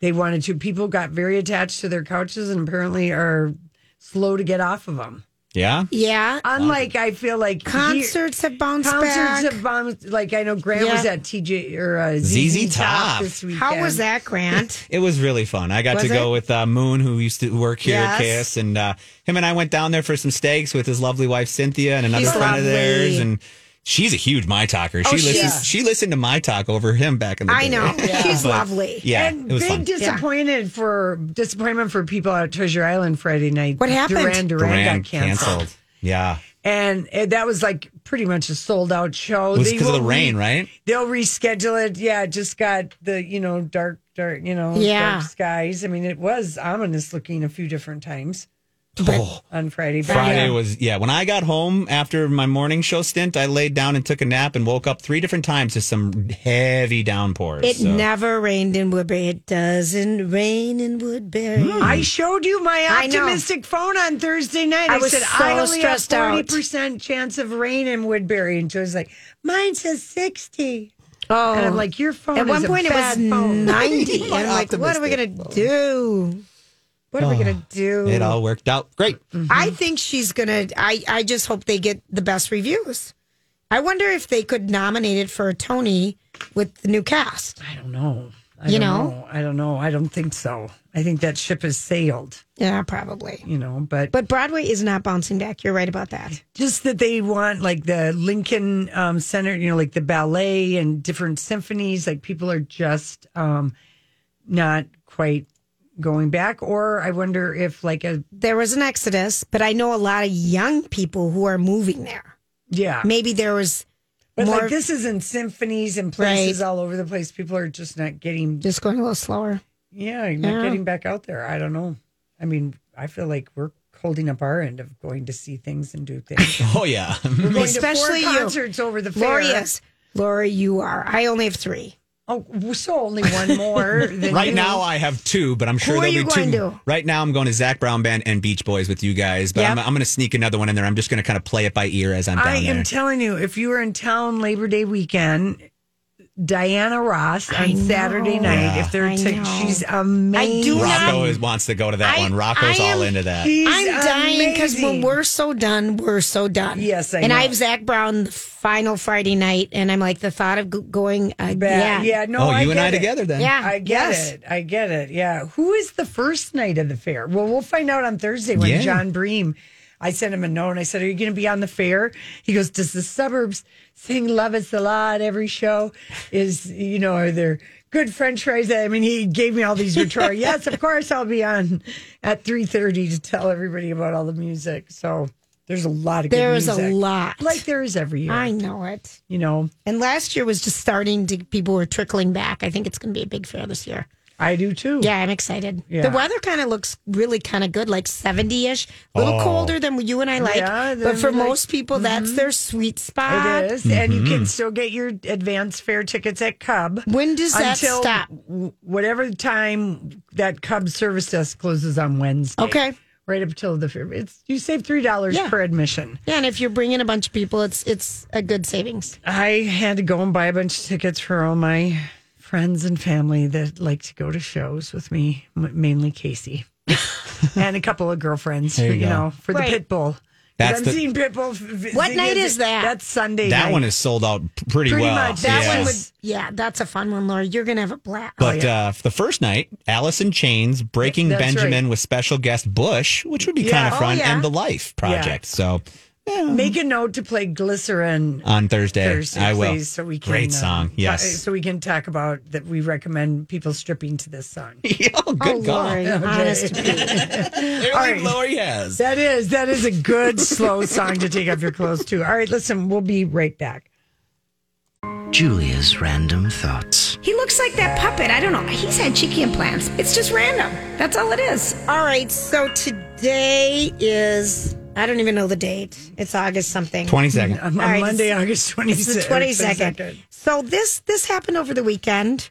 they 0.00 0.12
wanted 0.12 0.42
to. 0.42 0.54
People 0.54 0.88
got 0.88 1.10
very 1.10 1.38
attached 1.38 1.80
to 1.80 1.88
their 1.88 2.04
couches 2.04 2.50
and 2.50 2.66
apparently 2.66 3.12
are 3.12 3.54
slow 3.98 4.36
to 4.36 4.44
get 4.44 4.60
off 4.60 4.88
of 4.88 4.96
them. 4.96 5.24
Yeah. 5.54 5.84
Yeah. 5.90 6.40
Unlike 6.44 6.96
I 6.96 7.10
feel 7.10 7.36
like 7.36 7.62
here- 7.62 7.70
Concerts 7.70 8.40
have 8.40 8.56
bounced 8.56 8.88
concerts 8.90 9.14
back. 9.16 9.44
have 9.52 9.62
bounced. 9.62 10.06
Like 10.06 10.32
I 10.32 10.44
know 10.44 10.56
Grant 10.56 10.88
was 10.88 11.04
at 11.04 11.22
TJ 11.22 11.76
or 11.78 11.98
uh, 11.98 12.18
ZZ 12.18 12.52
ZZ 12.68 12.74
Top. 12.76 12.86
Top 12.86 13.22
this 13.22 13.42
weekend. 13.42 13.60
How 13.60 13.80
was 13.80 13.98
that, 13.98 14.24
Grant? 14.24 14.86
It 14.90 15.00
was 15.00 15.20
really 15.20 15.44
fun. 15.44 15.70
I 15.70 15.82
got 15.82 15.96
Was 15.96 16.04
to 16.04 16.08
go 16.08 16.28
it? 16.28 16.32
with 16.32 16.50
uh, 16.50 16.64
Moon, 16.66 17.00
who 17.00 17.18
used 17.18 17.40
to 17.40 17.50
work 17.58 17.80
here 17.80 17.96
at 17.98 18.20
Yes. 18.20 18.50
KS, 18.52 18.56
and 18.56 18.78
uh, 18.78 18.94
him 19.24 19.36
and 19.36 19.44
I 19.44 19.52
went 19.52 19.70
down 19.70 19.90
there 19.92 20.02
for 20.02 20.16
some 20.16 20.30
steaks 20.30 20.72
with 20.74 20.86
his 20.86 21.00
lovely 21.00 21.26
wife 21.26 21.48
Cynthia 21.48 21.96
and 21.96 22.06
another 22.06 22.24
He's 22.24 22.32
friend 22.32 22.56
of 22.56 22.64
theirs, 22.64 23.18
and 23.18 23.38
She's 23.84 24.12
a 24.12 24.16
huge 24.16 24.46
my 24.46 24.66
talker. 24.66 25.02
She 25.02 25.08
Oh, 25.08 25.12
listens. 25.14 25.34
she's- 25.36 25.64
She 25.64 25.82
listened 25.82 26.12
to 26.12 26.16
my 26.16 26.38
talk 26.38 26.68
over 26.68 26.92
him 26.94 27.18
back 27.18 27.40
in 27.40 27.48
the 27.48 27.52
day. 27.52 27.58
I 27.58 27.62
day. 27.64 27.68
know. 27.70 27.94
She's 28.22 28.42
But, 28.44 28.50
lovely. 28.50 29.00
Yeah, 29.02 29.28
and 29.28 29.50
it 29.50 29.54
was 29.54 29.62
big 29.64 29.70
fun. 29.72 29.84
disappointed 29.84 30.70
for 30.72 31.18
disappointment 31.32 31.90
for 31.90 32.04
people 32.04 32.32
at 32.32 32.52
Treasure 32.52 32.84
Island 32.84 33.18
Friday 33.18 33.50
night. 33.50 33.80
What 33.80 33.90
happened? 33.90 34.20
Duran 34.20 34.46
Duran, 34.46 34.68
Duran 34.70 34.84
got 34.98 35.04
canceled. 35.04 35.48
canceled. 35.48 35.76
Yeah, 36.00 36.38
And 36.64 37.08
uh, 37.12 37.26
that 37.26 37.46
was 37.46 37.62
like 37.62 37.90
pretty 38.04 38.24
much 38.24 38.48
a 38.50 38.54
sold 38.56 38.90
out 38.92 39.14
show. 39.14 39.54
it 39.54 39.58
was 39.58 39.72
because 39.72 39.86
of 39.88 39.94
the 39.94 40.02
rain, 40.02 40.36
re- 40.36 40.40
right? 40.60 40.68
They'll 40.84 41.06
reschedule 41.06 41.84
it. 41.86 41.96
Yeah, 41.98 42.22
it 42.22 42.28
just 42.28 42.56
got 42.58 42.94
the, 43.02 43.22
you 43.24 43.38
know, 43.40 43.60
dark, 43.60 44.00
dark, 44.16 44.44
you 44.44 44.54
know, 44.56 44.76
Yeah. 44.76 45.12
dark 45.18 45.24
skies. 45.30 45.84
I 45.84 45.88
mean, 45.88 46.04
it 46.04 46.18
was 46.18 46.58
ominous 46.58 47.12
looking 47.12 47.44
a 47.44 47.48
few 47.48 47.68
different 47.68 48.02
times 48.02 48.48
Oh, 49.00 49.40
on 49.50 49.70
Friday. 49.70 50.02
But 50.02 50.12
Friday 50.12 50.46
yeah. 50.48 50.52
was 50.52 50.78
yeah. 50.78 50.96
When 50.98 51.08
I 51.08 51.24
got 51.24 51.44
home 51.44 51.86
after 51.88 52.28
my 52.28 52.44
morning 52.44 52.82
show 52.82 53.00
stint, 53.00 53.38
I 53.38 53.46
laid 53.46 53.72
down 53.72 53.96
and 53.96 54.04
took 54.04 54.20
a 54.20 54.26
nap 54.26 54.54
and 54.54 54.66
woke 54.66 54.86
up 54.86 55.00
three 55.00 55.18
different 55.18 55.46
times 55.46 55.72
to 55.72 55.80
some 55.80 56.28
heavy 56.28 57.02
downpours. 57.02 57.64
It 57.64 57.76
so- 57.76 57.90
never 57.90 58.38
rained 58.38 58.76
in 58.76 58.90
Woodbury. 58.90 59.28
It 59.28 59.46
doesn't 59.46 60.30
rain 60.30 60.78
in 60.78 60.98
Woodbury. 60.98 61.62
Hmm. 61.62 61.82
I 61.82 62.02
showed 62.02 62.44
you 62.44 62.62
my 62.62 63.04
optimistic 63.04 63.64
phone 63.64 63.96
on 63.96 64.18
Thursday 64.18 64.66
night. 64.66 64.90
I 64.90 64.96
I, 64.96 64.98
was 64.98 65.12
said 65.12 65.22
so 65.22 65.42
I 65.42 65.52
only 65.52 65.80
have 65.80 66.00
stressed 66.00 66.12
out. 66.12 66.32
forty 66.34 66.54
percent 66.54 67.00
chance 67.00 67.38
of 67.38 67.50
rain 67.52 67.86
in 67.86 68.04
Woodbury, 68.04 68.58
and 68.58 68.70
Joe's 68.70 68.94
like, 68.94 69.10
"Mine 69.42 69.74
says 69.74 70.02
60. 70.02 70.92
Oh, 71.30 71.54
And 71.54 71.64
I'm 71.64 71.76
like, 71.76 71.98
"Your 71.98 72.12
phone." 72.12 72.36
at 72.36 72.46
one 72.46 72.58
is 72.58 72.64
a 72.64 72.68
point 72.68 72.84
it 72.86 72.92
was 72.92 73.14
phone. 73.14 73.64
90. 73.64 74.24
and 74.24 74.34
I'm 74.34 74.46
like, 74.48 74.72
what 74.72 74.96
are 74.96 75.00
we 75.00 75.08
going 75.08 75.38
to 75.38 75.44
do? 75.54 76.44
What 77.12 77.22
are 77.22 77.30
we 77.30 77.42
going 77.42 77.62
to 77.70 77.76
do? 77.76 78.08
It 78.08 78.20
all 78.22 78.42
worked 78.42 78.68
out 78.68 78.94
great. 78.96 79.18
I 79.50 79.70
think 79.70 79.98
she's 79.98 80.32
going 80.32 80.48
to, 80.48 80.68
I, 80.76 81.02
I 81.06 81.22
just 81.22 81.46
hope 81.46 81.64
they 81.64 81.78
get 81.78 82.02
the 82.10 82.22
best 82.22 82.50
reviews. 82.50 83.14
I 83.70 83.80
wonder 83.80 84.04
if 84.06 84.26
they 84.26 84.42
could 84.42 84.68
nominate 84.70 85.18
it 85.18 85.30
for 85.30 85.48
a 85.48 85.54
Tony 85.54 86.18
with 86.54 86.74
the 86.82 86.88
new 86.88 87.02
cast. 87.02 87.60
I 87.70 87.74
don't 87.76 87.92
know. 87.92 88.30
I 88.60 88.68
You 88.68 88.78
don't 88.78 89.10
know? 89.10 89.28
I 89.30 89.40
don't 89.42 89.56
know. 89.56 89.76
I 89.76 89.90
don't 89.90 90.08
think 90.08 90.34
so. 90.34 90.68
I 90.94 91.02
think 91.02 91.20
that 91.20 91.36
ship 91.38 91.62
has 91.62 91.76
sailed. 91.78 92.44
Yeah, 92.58 92.82
probably. 92.82 93.42
You 93.46 93.58
know, 93.58 93.80
but 93.80 94.12
But 94.12 94.28
Broadway 94.28 94.64
is 94.64 94.82
not 94.82 95.02
bouncing 95.02 95.38
back. 95.38 95.64
You're 95.64 95.72
right 95.72 95.88
about 95.88 96.10
that. 96.10 96.42
just 96.54 96.84
that 96.84 96.98
they 96.98 97.20
want 97.22 97.60
like 97.60 97.84
the 97.84 98.12
Lincoln 98.12 98.88
um, 98.92 99.18
Center, 99.20 99.54
you 99.54 99.68
know, 99.70 99.76
like 99.76 99.92
the 99.92 100.00
ballet 100.02 100.76
and 100.76 101.02
different 101.02 101.38
symphonies. 101.38 102.06
Like 102.06 102.22
people 102.22 102.50
are 102.50 102.60
just 102.60 103.26
um, 103.34 103.74
not 104.46 104.84
quite 105.06 105.46
going 106.02 106.28
back. 106.28 106.62
Or 106.62 107.00
I 107.00 107.10
wonder 107.12 107.54
if 107.54 107.82
like 107.82 108.04
a 108.04 108.22
There 108.30 108.56
was 108.56 108.74
an 108.74 108.82
exodus, 108.82 109.42
but 109.44 109.62
I 109.62 109.72
know 109.72 109.94
a 109.94 109.96
lot 109.96 110.24
of 110.24 110.30
young 110.30 110.82
people 110.88 111.30
who 111.30 111.44
are 111.46 111.56
moving 111.58 112.04
there. 112.04 112.36
yeah, 112.68 113.00
Maybe 113.06 113.32
there 113.32 113.54
was 113.54 113.86
but 114.36 114.46
more 114.46 114.58
like 114.62 114.70
this 114.70 114.90
is 114.90 115.04
in 115.06 115.20
symphonies 115.20 115.96
and 115.98 116.12
places 116.12 116.60
all 116.62 116.78
over 116.80 116.96
the 116.96 117.04
place. 117.04 117.32
People 117.32 117.56
are 117.56 117.68
just 117.68 117.96
not 117.98 118.18
getting 118.20 118.60
just 118.60 118.82
going 118.82 118.96
a 118.98 119.00
little 119.02 119.14
slower. 119.14 119.60
yeah, 119.90 120.30
not 120.36 120.52
Yeah. 120.52 120.62
getting 120.62 120.84
back 120.84 121.06
out 121.06 121.22
there. 121.24 121.46
I 121.46 121.58
don't 121.58 121.72
know. 121.72 121.96
I 122.40 122.44
mean, 122.44 122.74
I 122.96 123.06
feel 123.06 123.26
like 123.26 123.48
we're 123.54 123.70
holding 124.00 124.28
up 124.28 124.42
our 124.42 124.60
end 124.60 124.80
of 124.80 124.98
going 125.00 125.26
to 125.26 125.32
see 125.32 125.56
things 125.58 125.94
and 125.94 126.06
do 126.06 126.20
things. 126.20 126.60
Oh 126.74 126.84
yeah. 126.84 127.14
We're 127.24 127.52
going 127.52 127.64
Especially 127.64 128.20
to 128.22 128.26
four 128.26 128.32
you. 128.34 128.38
concerts 128.40 128.78
over 128.80 129.00
the 129.02 129.12
fair. 129.12 129.28
Lori 129.28 129.46
is. 129.46 129.80
Lori, 130.14 130.50
you 130.50 130.80
are. 130.80 131.04
I 131.06 131.26
only 131.26 131.44
have 131.44 131.54
three. 131.56 131.94
Oh, 132.32 132.72
so 132.72 133.00
only 133.00 133.22
one 133.22 133.56
more. 133.56 134.08
Right 134.32 134.48
you. 134.48 134.54
now, 134.54 134.80
I 134.80 134.96
have 134.96 135.22
two, 135.24 135.56
but 135.56 135.68
I'm 135.68 135.78
sure 135.78 135.96
Who 135.96 136.00
there'll 136.00 136.26
be 136.26 136.30
two. 136.30 136.50
to? 136.52 136.80
Right 136.86 137.04
now, 137.04 137.20
I'm 137.22 137.32
going 137.32 137.46
to 137.46 137.52
Zac 137.52 137.80
Brown 137.80 138.02
Band 138.02 138.22
and 138.26 138.40
Beach 138.40 138.64
Boys 138.64 138.88
with 138.88 139.02
you 139.02 139.14
guys, 139.14 139.52
but 139.52 139.62
Yep. 139.62 139.70
I'm, 139.72 139.78
I'm 139.80 139.86
going 139.92 139.98
to 140.00 140.04
sneak 140.04 140.34
another 140.34 140.58
one 140.58 140.68
in 140.68 140.74
there. 140.74 140.84
I'm 140.84 140.96
just 140.96 141.10
going 141.10 141.18
to 141.22 141.26
kind 141.26 141.36
of 141.36 141.44
play 141.44 141.66
it 141.66 141.74
by 141.74 141.86
ear 141.86 142.12
as 142.14 142.28
I'm 142.28 142.38
down 142.38 142.46
I 142.48 142.60
there. 142.62 142.74
am 142.74 142.82
telling 142.84 143.20
you, 143.20 143.36
if 143.36 143.56
you 143.56 143.68
were 143.68 143.80
in 143.82 143.92
town 143.92 144.40
Labor 144.40 144.68
Day 144.68 144.84
weekend, 144.84 145.68
Diana 146.42 146.98
Ross 147.02 147.52
on 147.52 147.76
Saturday 147.76 148.38
night, 148.38 148.62
Yeah. 148.76 148.80
if 148.86 148.90
they're 148.90 149.06
I 149.06 149.16
t- 149.16 149.36
know. 149.36 149.44
she's 149.60 149.84
amazing. 149.86 150.60
I 150.60 150.62
do 150.64 150.76
not- 150.76 151.02
Rocco 151.02 151.24
is, 151.24 151.38
wants 151.38 151.66
to 151.66 151.74
go 151.74 151.90
to 151.90 151.96
that 151.98 152.16
I- 152.18 152.20
one. 152.22 152.34
Rocco's 152.34 152.80
I 152.80 152.84
all 152.92 153.02
into 153.02 153.22
that. 153.24 153.46
I'm 153.46 153.86
dying 154.02 154.52
because 154.54 154.74
when 154.80 155.02
we're 155.02 155.24
so 155.24 155.52
done, 155.52 155.98
we're 155.98 156.22
so 156.22 156.48
done. 156.48 156.80
Yes, 156.80 157.12
I 157.12 157.18
and 157.20 157.28
know. 157.28 157.36
I 157.36 157.42
have 157.42 157.54
Zac 157.54 157.82
Brown 157.82 158.24
the 158.24 158.32
final 158.32 158.96
Friday 158.96 159.34
night, 159.34 159.68
and 159.72 159.92
I'm 159.92 160.00
like 160.00 160.20
the 160.20 160.30
thought 160.30 160.56
of 160.56 160.90
going 160.90 161.32
uh, 161.32 161.44
again. 161.44 161.58
Bad. 161.58 162.04
Yeah, 162.06 162.24
no, 162.26 162.38
oh, 162.38 162.48
I 162.48 162.62
you 162.62 162.70
and 162.70 162.78
get 162.78 162.84
I 162.84 162.88
it. 162.88 162.92
together 162.92 163.24
then? 163.26 163.40
Yeah. 163.42 163.60
I 163.62 163.78
get 163.80 163.88
Yes. 164.08 164.32
it. 164.32 164.42
I 164.48 164.62
get 164.62 164.90
it. 164.90 165.10
Yeah. 165.10 165.46
Who 165.48 165.72
is 165.74 165.92
the 165.92 166.06
first 166.06 166.54
night 166.54 166.78
of 166.78 166.88
the 166.88 166.96
fair? 166.96 167.26
Well, 167.26 167.46
we'll 167.46 167.60
find 167.60 167.90
out 167.90 168.04
on 168.04 168.18
Thursday 168.18 168.56
when 168.56 168.70
Yeah. 168.70 168.80
Jon 168.80 169.10
Bream. 169.10 169.54
I 170.02 170.10
sent 170.10 170.34
him 170.34 170.44
a 170.44 170.48
note 170.48 170.70
and 170.72 170.80
I 170.80 170.82
said, 170.82 171.00
Are 171.00 171.06
you 171.06 171.14
going 171.14 171.30
to 171.30 171.34
be 171.36 171.48
on 171.48 171.60
the 171.60 171.66
fair? 171.68 172.12
He 172.42 172.52
goes, 172.52 172.68
Does 172.70 172.92
the 172.92 173.02
suburbs 173.02 173.64
sing 173.94 174.28
Love 174.28 174.54
It's 174.54 174.72
a 174.72 174.80
Lot 174.80 175.20
every 175.20 175.46
show? 175.46 175.92
Is, 176.32 176.70
you 176.70 176.98
know, 176.98 177.14
are 177.14 177.30
there 177.30 177.60
good 177.90 178.12
French 178.12 178.42
fries? 178.44 178.70
I 178.70 178.88
mean, 178.88 179.02
he 179.02 179.26
gave 179.26 179.54
me 179.54 179.62
all 179.62 179.74
these 179.76 179.96
rhetorical. 179.96 180.32
yes, 180.38 180.66
of 180.66 180.78
course 180.80 181.10
I'll 181.10 181.24
be 181.24 181.44
on 181.44 181.82
at 182.22 182.44
3.30 182.44 183.12
to 183.12 183.20
tell 183.20 183.48
everybody 183.50 183.90
about 183.90 184.12
all 184.12 184.24
the 184.26 184.32
music. 184.32 184.90
So 184.90 185.28
there's 185.68 185.84
a 185.84 185.88
lot 185.88 186.24
of 186.24 186.32
good 186.32 186.36
There 186.38 186.54
is 186.54 186.68
a 186.68 186.90
lot. 186.90 187.40
Like 187.40 187.64
there 187.64 187.82
is 187.82 187.96
every 187.96 188.22
year. 188.22 188.32
I 188.32 188.50
know 188.50 188.82
it. 188.84 189.20
you 189.28 189.38
know, 189.38 189.70
And 189.86 190.00
last 190.00 190.34
year 190.34 190.44
was 190.44 190.60
just 190.60 190.78
starting 190.78 191.26
to, 191.28 191.38
people 191.44 191.74
were 191.74 191.86
trickling 191.86 192.32
back. 192.32 192.64
I 192.64 192.70
think 192.70 192.86
it's 192.88 192.98
going 192.98 193.14
to 193.14 193.18
be 193.18 193.22
a 193.22 193.28
big 193.28 193.46
fair 193.46 193.66
this 193.66 193.86
year. 193.86 194.08
I 194.42 194.56
do 194.56 194.72
too. 194.74 195.00
Yeah, 195.02 195.18
I'm 195.18 195.30
excited. 195.30 195.82
Yeah. 195.88 196.02
The 196.02 196.10
weather 196.10 196.38
kind 196.40 196.60
of 196.60 196.68
looks 196.68 196.96
really 197.06 197.38
kind 197.38 197.62
of 197.64 197.72
good, 197.72 197.88
like 197.88 198.08
70 198.08 198.66
ish. 198.66 198.86
A 199.14 199.18
little 199.20 199.40
Oh. 199.40 199.44
colder 199.44 199.78
than 199.80 200.00
you 200.06 200.20
and 200.20 200.30
I 200.30 200.40
like. 200.40 200.56
Yeah, 200.56 200.94
but 200.96 201.16
for 201.18 201.30
like, 201.32 201.46
most 201.48 201.68
people, 201.70 201.98
that's 202.00 202.32
their 202.34 202.52
sweet 202.52 202.98
spot. 202.98 203.64
It 203.64 203.70
is, 203.72 203.90
and 203.90 204.12
you 204.12 204.20
Mm-hmm. 204.22 204.32
can 204.34 204.46
still 204.46 204.70
get 204.70 204.90
your 204.92 205.08
advance 205.08 205.80
fare 205.80 206.02
tickets 206.02 206.42
at 206.42 206.60
Cub. 206.60 207.00
When 207.06 207.34
does 207.34 207.52
that 207.54 207.80
until 207.82 208.02
stop? 208.02 208.28
Whatever 208.80 209.30
time 209.30 210.22
that 210.32 210.62
Cub 210.62 210.88
service 210.88 211.26
desk 211.30 211.58
closes 211.58 211.98
on 211.98 212.18
Wednesday. 212.18 212.62
Okay. 212.64 212.92
right 213.28 213.40
up 213.42 213.50
until 213.50 213.76
the 213.76 213.88
fair. 213.88 214.12
It's 214.12 214.42
you 214.48 214.58
save 214.58 214.82
three 214.84 215.00
dollars 215.00 215.36
Yeah. 215.36 215.48
per 215.48 215.62
admission. 215.62 216.18
Yeah, 216.26 216.34
and 216.38 216.44
if 216.44 216.60
you're 216.60 216.70
bringing 216.70 217.00
a 217.00 217.04
bunch 217.04 217.28
of 217.28 217.32
people, 217.32 217.62
it's 217.62 217.84
it's 217.84 218.26
a 218.32 218.42
good 218.42 218.66
savings. 218.66 219.18
I 219.24 219.62
had 219.62 219.96
to 219.98 220.02
go 220.02 220.20
and 220.22 220.32
buy 220.32 220.46
a 220.46 220.52
bunch 220.52 220.76
of 220.80 220.84
tickets 220.86 221.20
for 221.20 221.44
all 221.44 221.54
my 221.54 221.98
friends 222.52 222.84
and 222.84 223.00
family 223.00 223.46
that 223.46 223.80
like 223.80 224.02
to 224.02 224.14
go 224.14 224.30
to 224.30 224.38
shows 224.38 224.92
with 224.92 225.10
me, 225.10 225.46
mainly 225.54 226.10
Casey, 226.10 226.66
and 227.56 227.74
a 227.76 227.80
couple 227.80 228.10
of 228.10 228.18
girlfriends. 228.18 228.78
You 228.78 228.92
you 228.92 229.06
know, 229.06 229.32
for 229.40 229.52
Right. 229.54 229.70
the 229.70 229.80
Pitbull. 229.80 230.18
That's 230.58 230.80
I'm 230.80 230.84
the- 230.84 230.90
seeing 230.92 231.14
Pitbull. 231.14 231.94
What 231.94 232.14
night 232.14 232.36
is 232.36 232.58
that? 232.58 232.82
That's 232.82 233.06
Sunday. 233.06 233.48
That 233.48 233.64
night. 233.66 233.72
one 233.72 233.84
is 233.84 233.96
sold 233.96 234.22
out 234.22 234.42
p- 234.54 234.66
pretty, 234.68 234.90
Pretty 234.90 235.02
well. 235.06 235.14
much. 235.30 235.40
That 235.40 235.62
yeah. 235.62 235.76
one 235.78 235.86
would, 235.86 235.96
yeah, 236.20 236.50
that's 236.52 236.82
a 236.82 236.86
fun 236.86 237.10
one, 237.10 237.26
Laura. 237.26 237.42
You're 237.42 237.64
gonna 237.64 237.80
have 237.80 237.90
a 237.90 237.96
blast. 237.96 238.34
But 238.36 238.62
uh, 238.62 238.92
for 238.92 239.02
the 239.02 239.10
first 239.10 239.40
night, 239.40 239.70
Alice 239.88 240.20
in 240.20 240.30
Chains, 240.30 240.82
Breaking 240.82 241.30
That's 241.30 241.40
Benjamin 241.40 241.84
right. 241.86 241.90
with 241.90 242.00
special 242.00 242.36
guest 242.36 242.72
Bush, 242.72 243.24
which 243.24 243.46
would 243.46 243.56
be 243.56 243.62
Yeah. 243.62 243.70
kind 243.70 243.86
of 243.88 243.94
Oh, 243.94 244.00
fun, 244.00 244.18
yeah. 244.18 244.34
and 244.34 244.44
the 244.44 244.50
Life 244.50 244.94
Project. 244.96 245.46
So 245.46 245.80
Make 246.26 246.76
a 246.76 246.84
note 246.84 247.14
to 247.14 247.22
play 247.24 247.46
Glycerine 247.46 248.42
on 248.44 248.68
Thursday, 248.68 249.04
Thursday, 249.04 249.40
I 249.40 249.54
will. 249.54 249.72
please, 249.72 249.88
so 249.88 250.04
we 250.04 250.20
can. 250.20 250.30
Great 250.30 250.50
uh, 250.50 250.54
song, 250.54 250.88
ta- 250.88 250.94
yes. 250.96 251.42
so 251.42 251.50
we 251.50 251.60
can 251.60 251.80
talk 251.80 252.06
about 252.06 252.38
that. 252.52 252.64
We 252.64 252.80
recommend 252.80 253.48
people 253.48 253.72
stripping 253.72 254.18
to 254.18 254.30
this 254.30 254.46
song. 254.46 254.74
oh, 255.26 255.32
good 255.32 255.56
oh, 255.56 255.62
call. 255.64 255.84
Lori, 255.88 256.08
honest 256.08 256.74
to 256.74 256.82
be. 256.82 257.90
All 257.90 257.98
right. 257.98 258.22
Lori 258.22 258.54
has. 258.56 258.98
That 258.98 259.18
is 259.18 259.48
that 259.48 259.68
is 259.68 259.84
a 259.84 259.90
good 259.90 260.38
slow 260.38 260.84
song 260.84 261.16
to 261.16 261.28
take 261.28 261.48
off 261.48 261.60
your 261.60 261.72
clothes 261.72 262.04
to. 262.06 262.22
All 262.22 262.36
right, 262.36 262.48
listen, 262.48 262.88
we'll 262.88 263.00
be 263.00 263.24
right 263.24 263.56
back. 263.58 263.90
Julia's 265.32 266.00
random 266.00 266.50
thoughts. 266.50 267.18
He 267.22 267.34
looks 267.34 267.58
like 267.58 267.72
that 267.74 267.98
puppet. 267.98 268.30
I 268.30 268.38
don't 268.38 268.52
know. 268.52 268.66
He's 268.66 268.96
had 268.96 269.16
cheeky 269.16 269.42
implants. 269.42 269.88
It's 269.98 270.14
just 270.14 270.30
random. 270.30 270.70
That's 270.98 271.16
all 271.16 271.32
it 271.32 271.40
is. 271.40 271.74
All 271.88 272.04
right, 272.04 272.30
so 272.30 272.68
today 272.74 273.92
is 273.98 274.76
I 274.94 275.06
don't 275.06 275.20
even 275.20 275.34
know 275.34 275.46
the 275.46 275.56
date. 275.56 275.98
It's 276.18 276.34
August 276.34 276.70
something. 276.70 277.06
22nd. 277.06 277.62
On, 277.62 277.66
on 277.74 277.80
All 277.80 277.86
right, 277.88 278.00
Monday, 278.00 278.26
it's- 278.26 278.42
August 278.42 278.70
twenty 278.70 278.92
It's 278.92 279.14
the 279.14 279.22
twenty 279.22 279.52
second. 279.52 280.18
So 280.30 280.62
this 280.62 281.00
this 281.00 281.26
happened 281.26 281.56
over 281.56 281.72
the 281.72 281.82
weekend, 281.82 282.50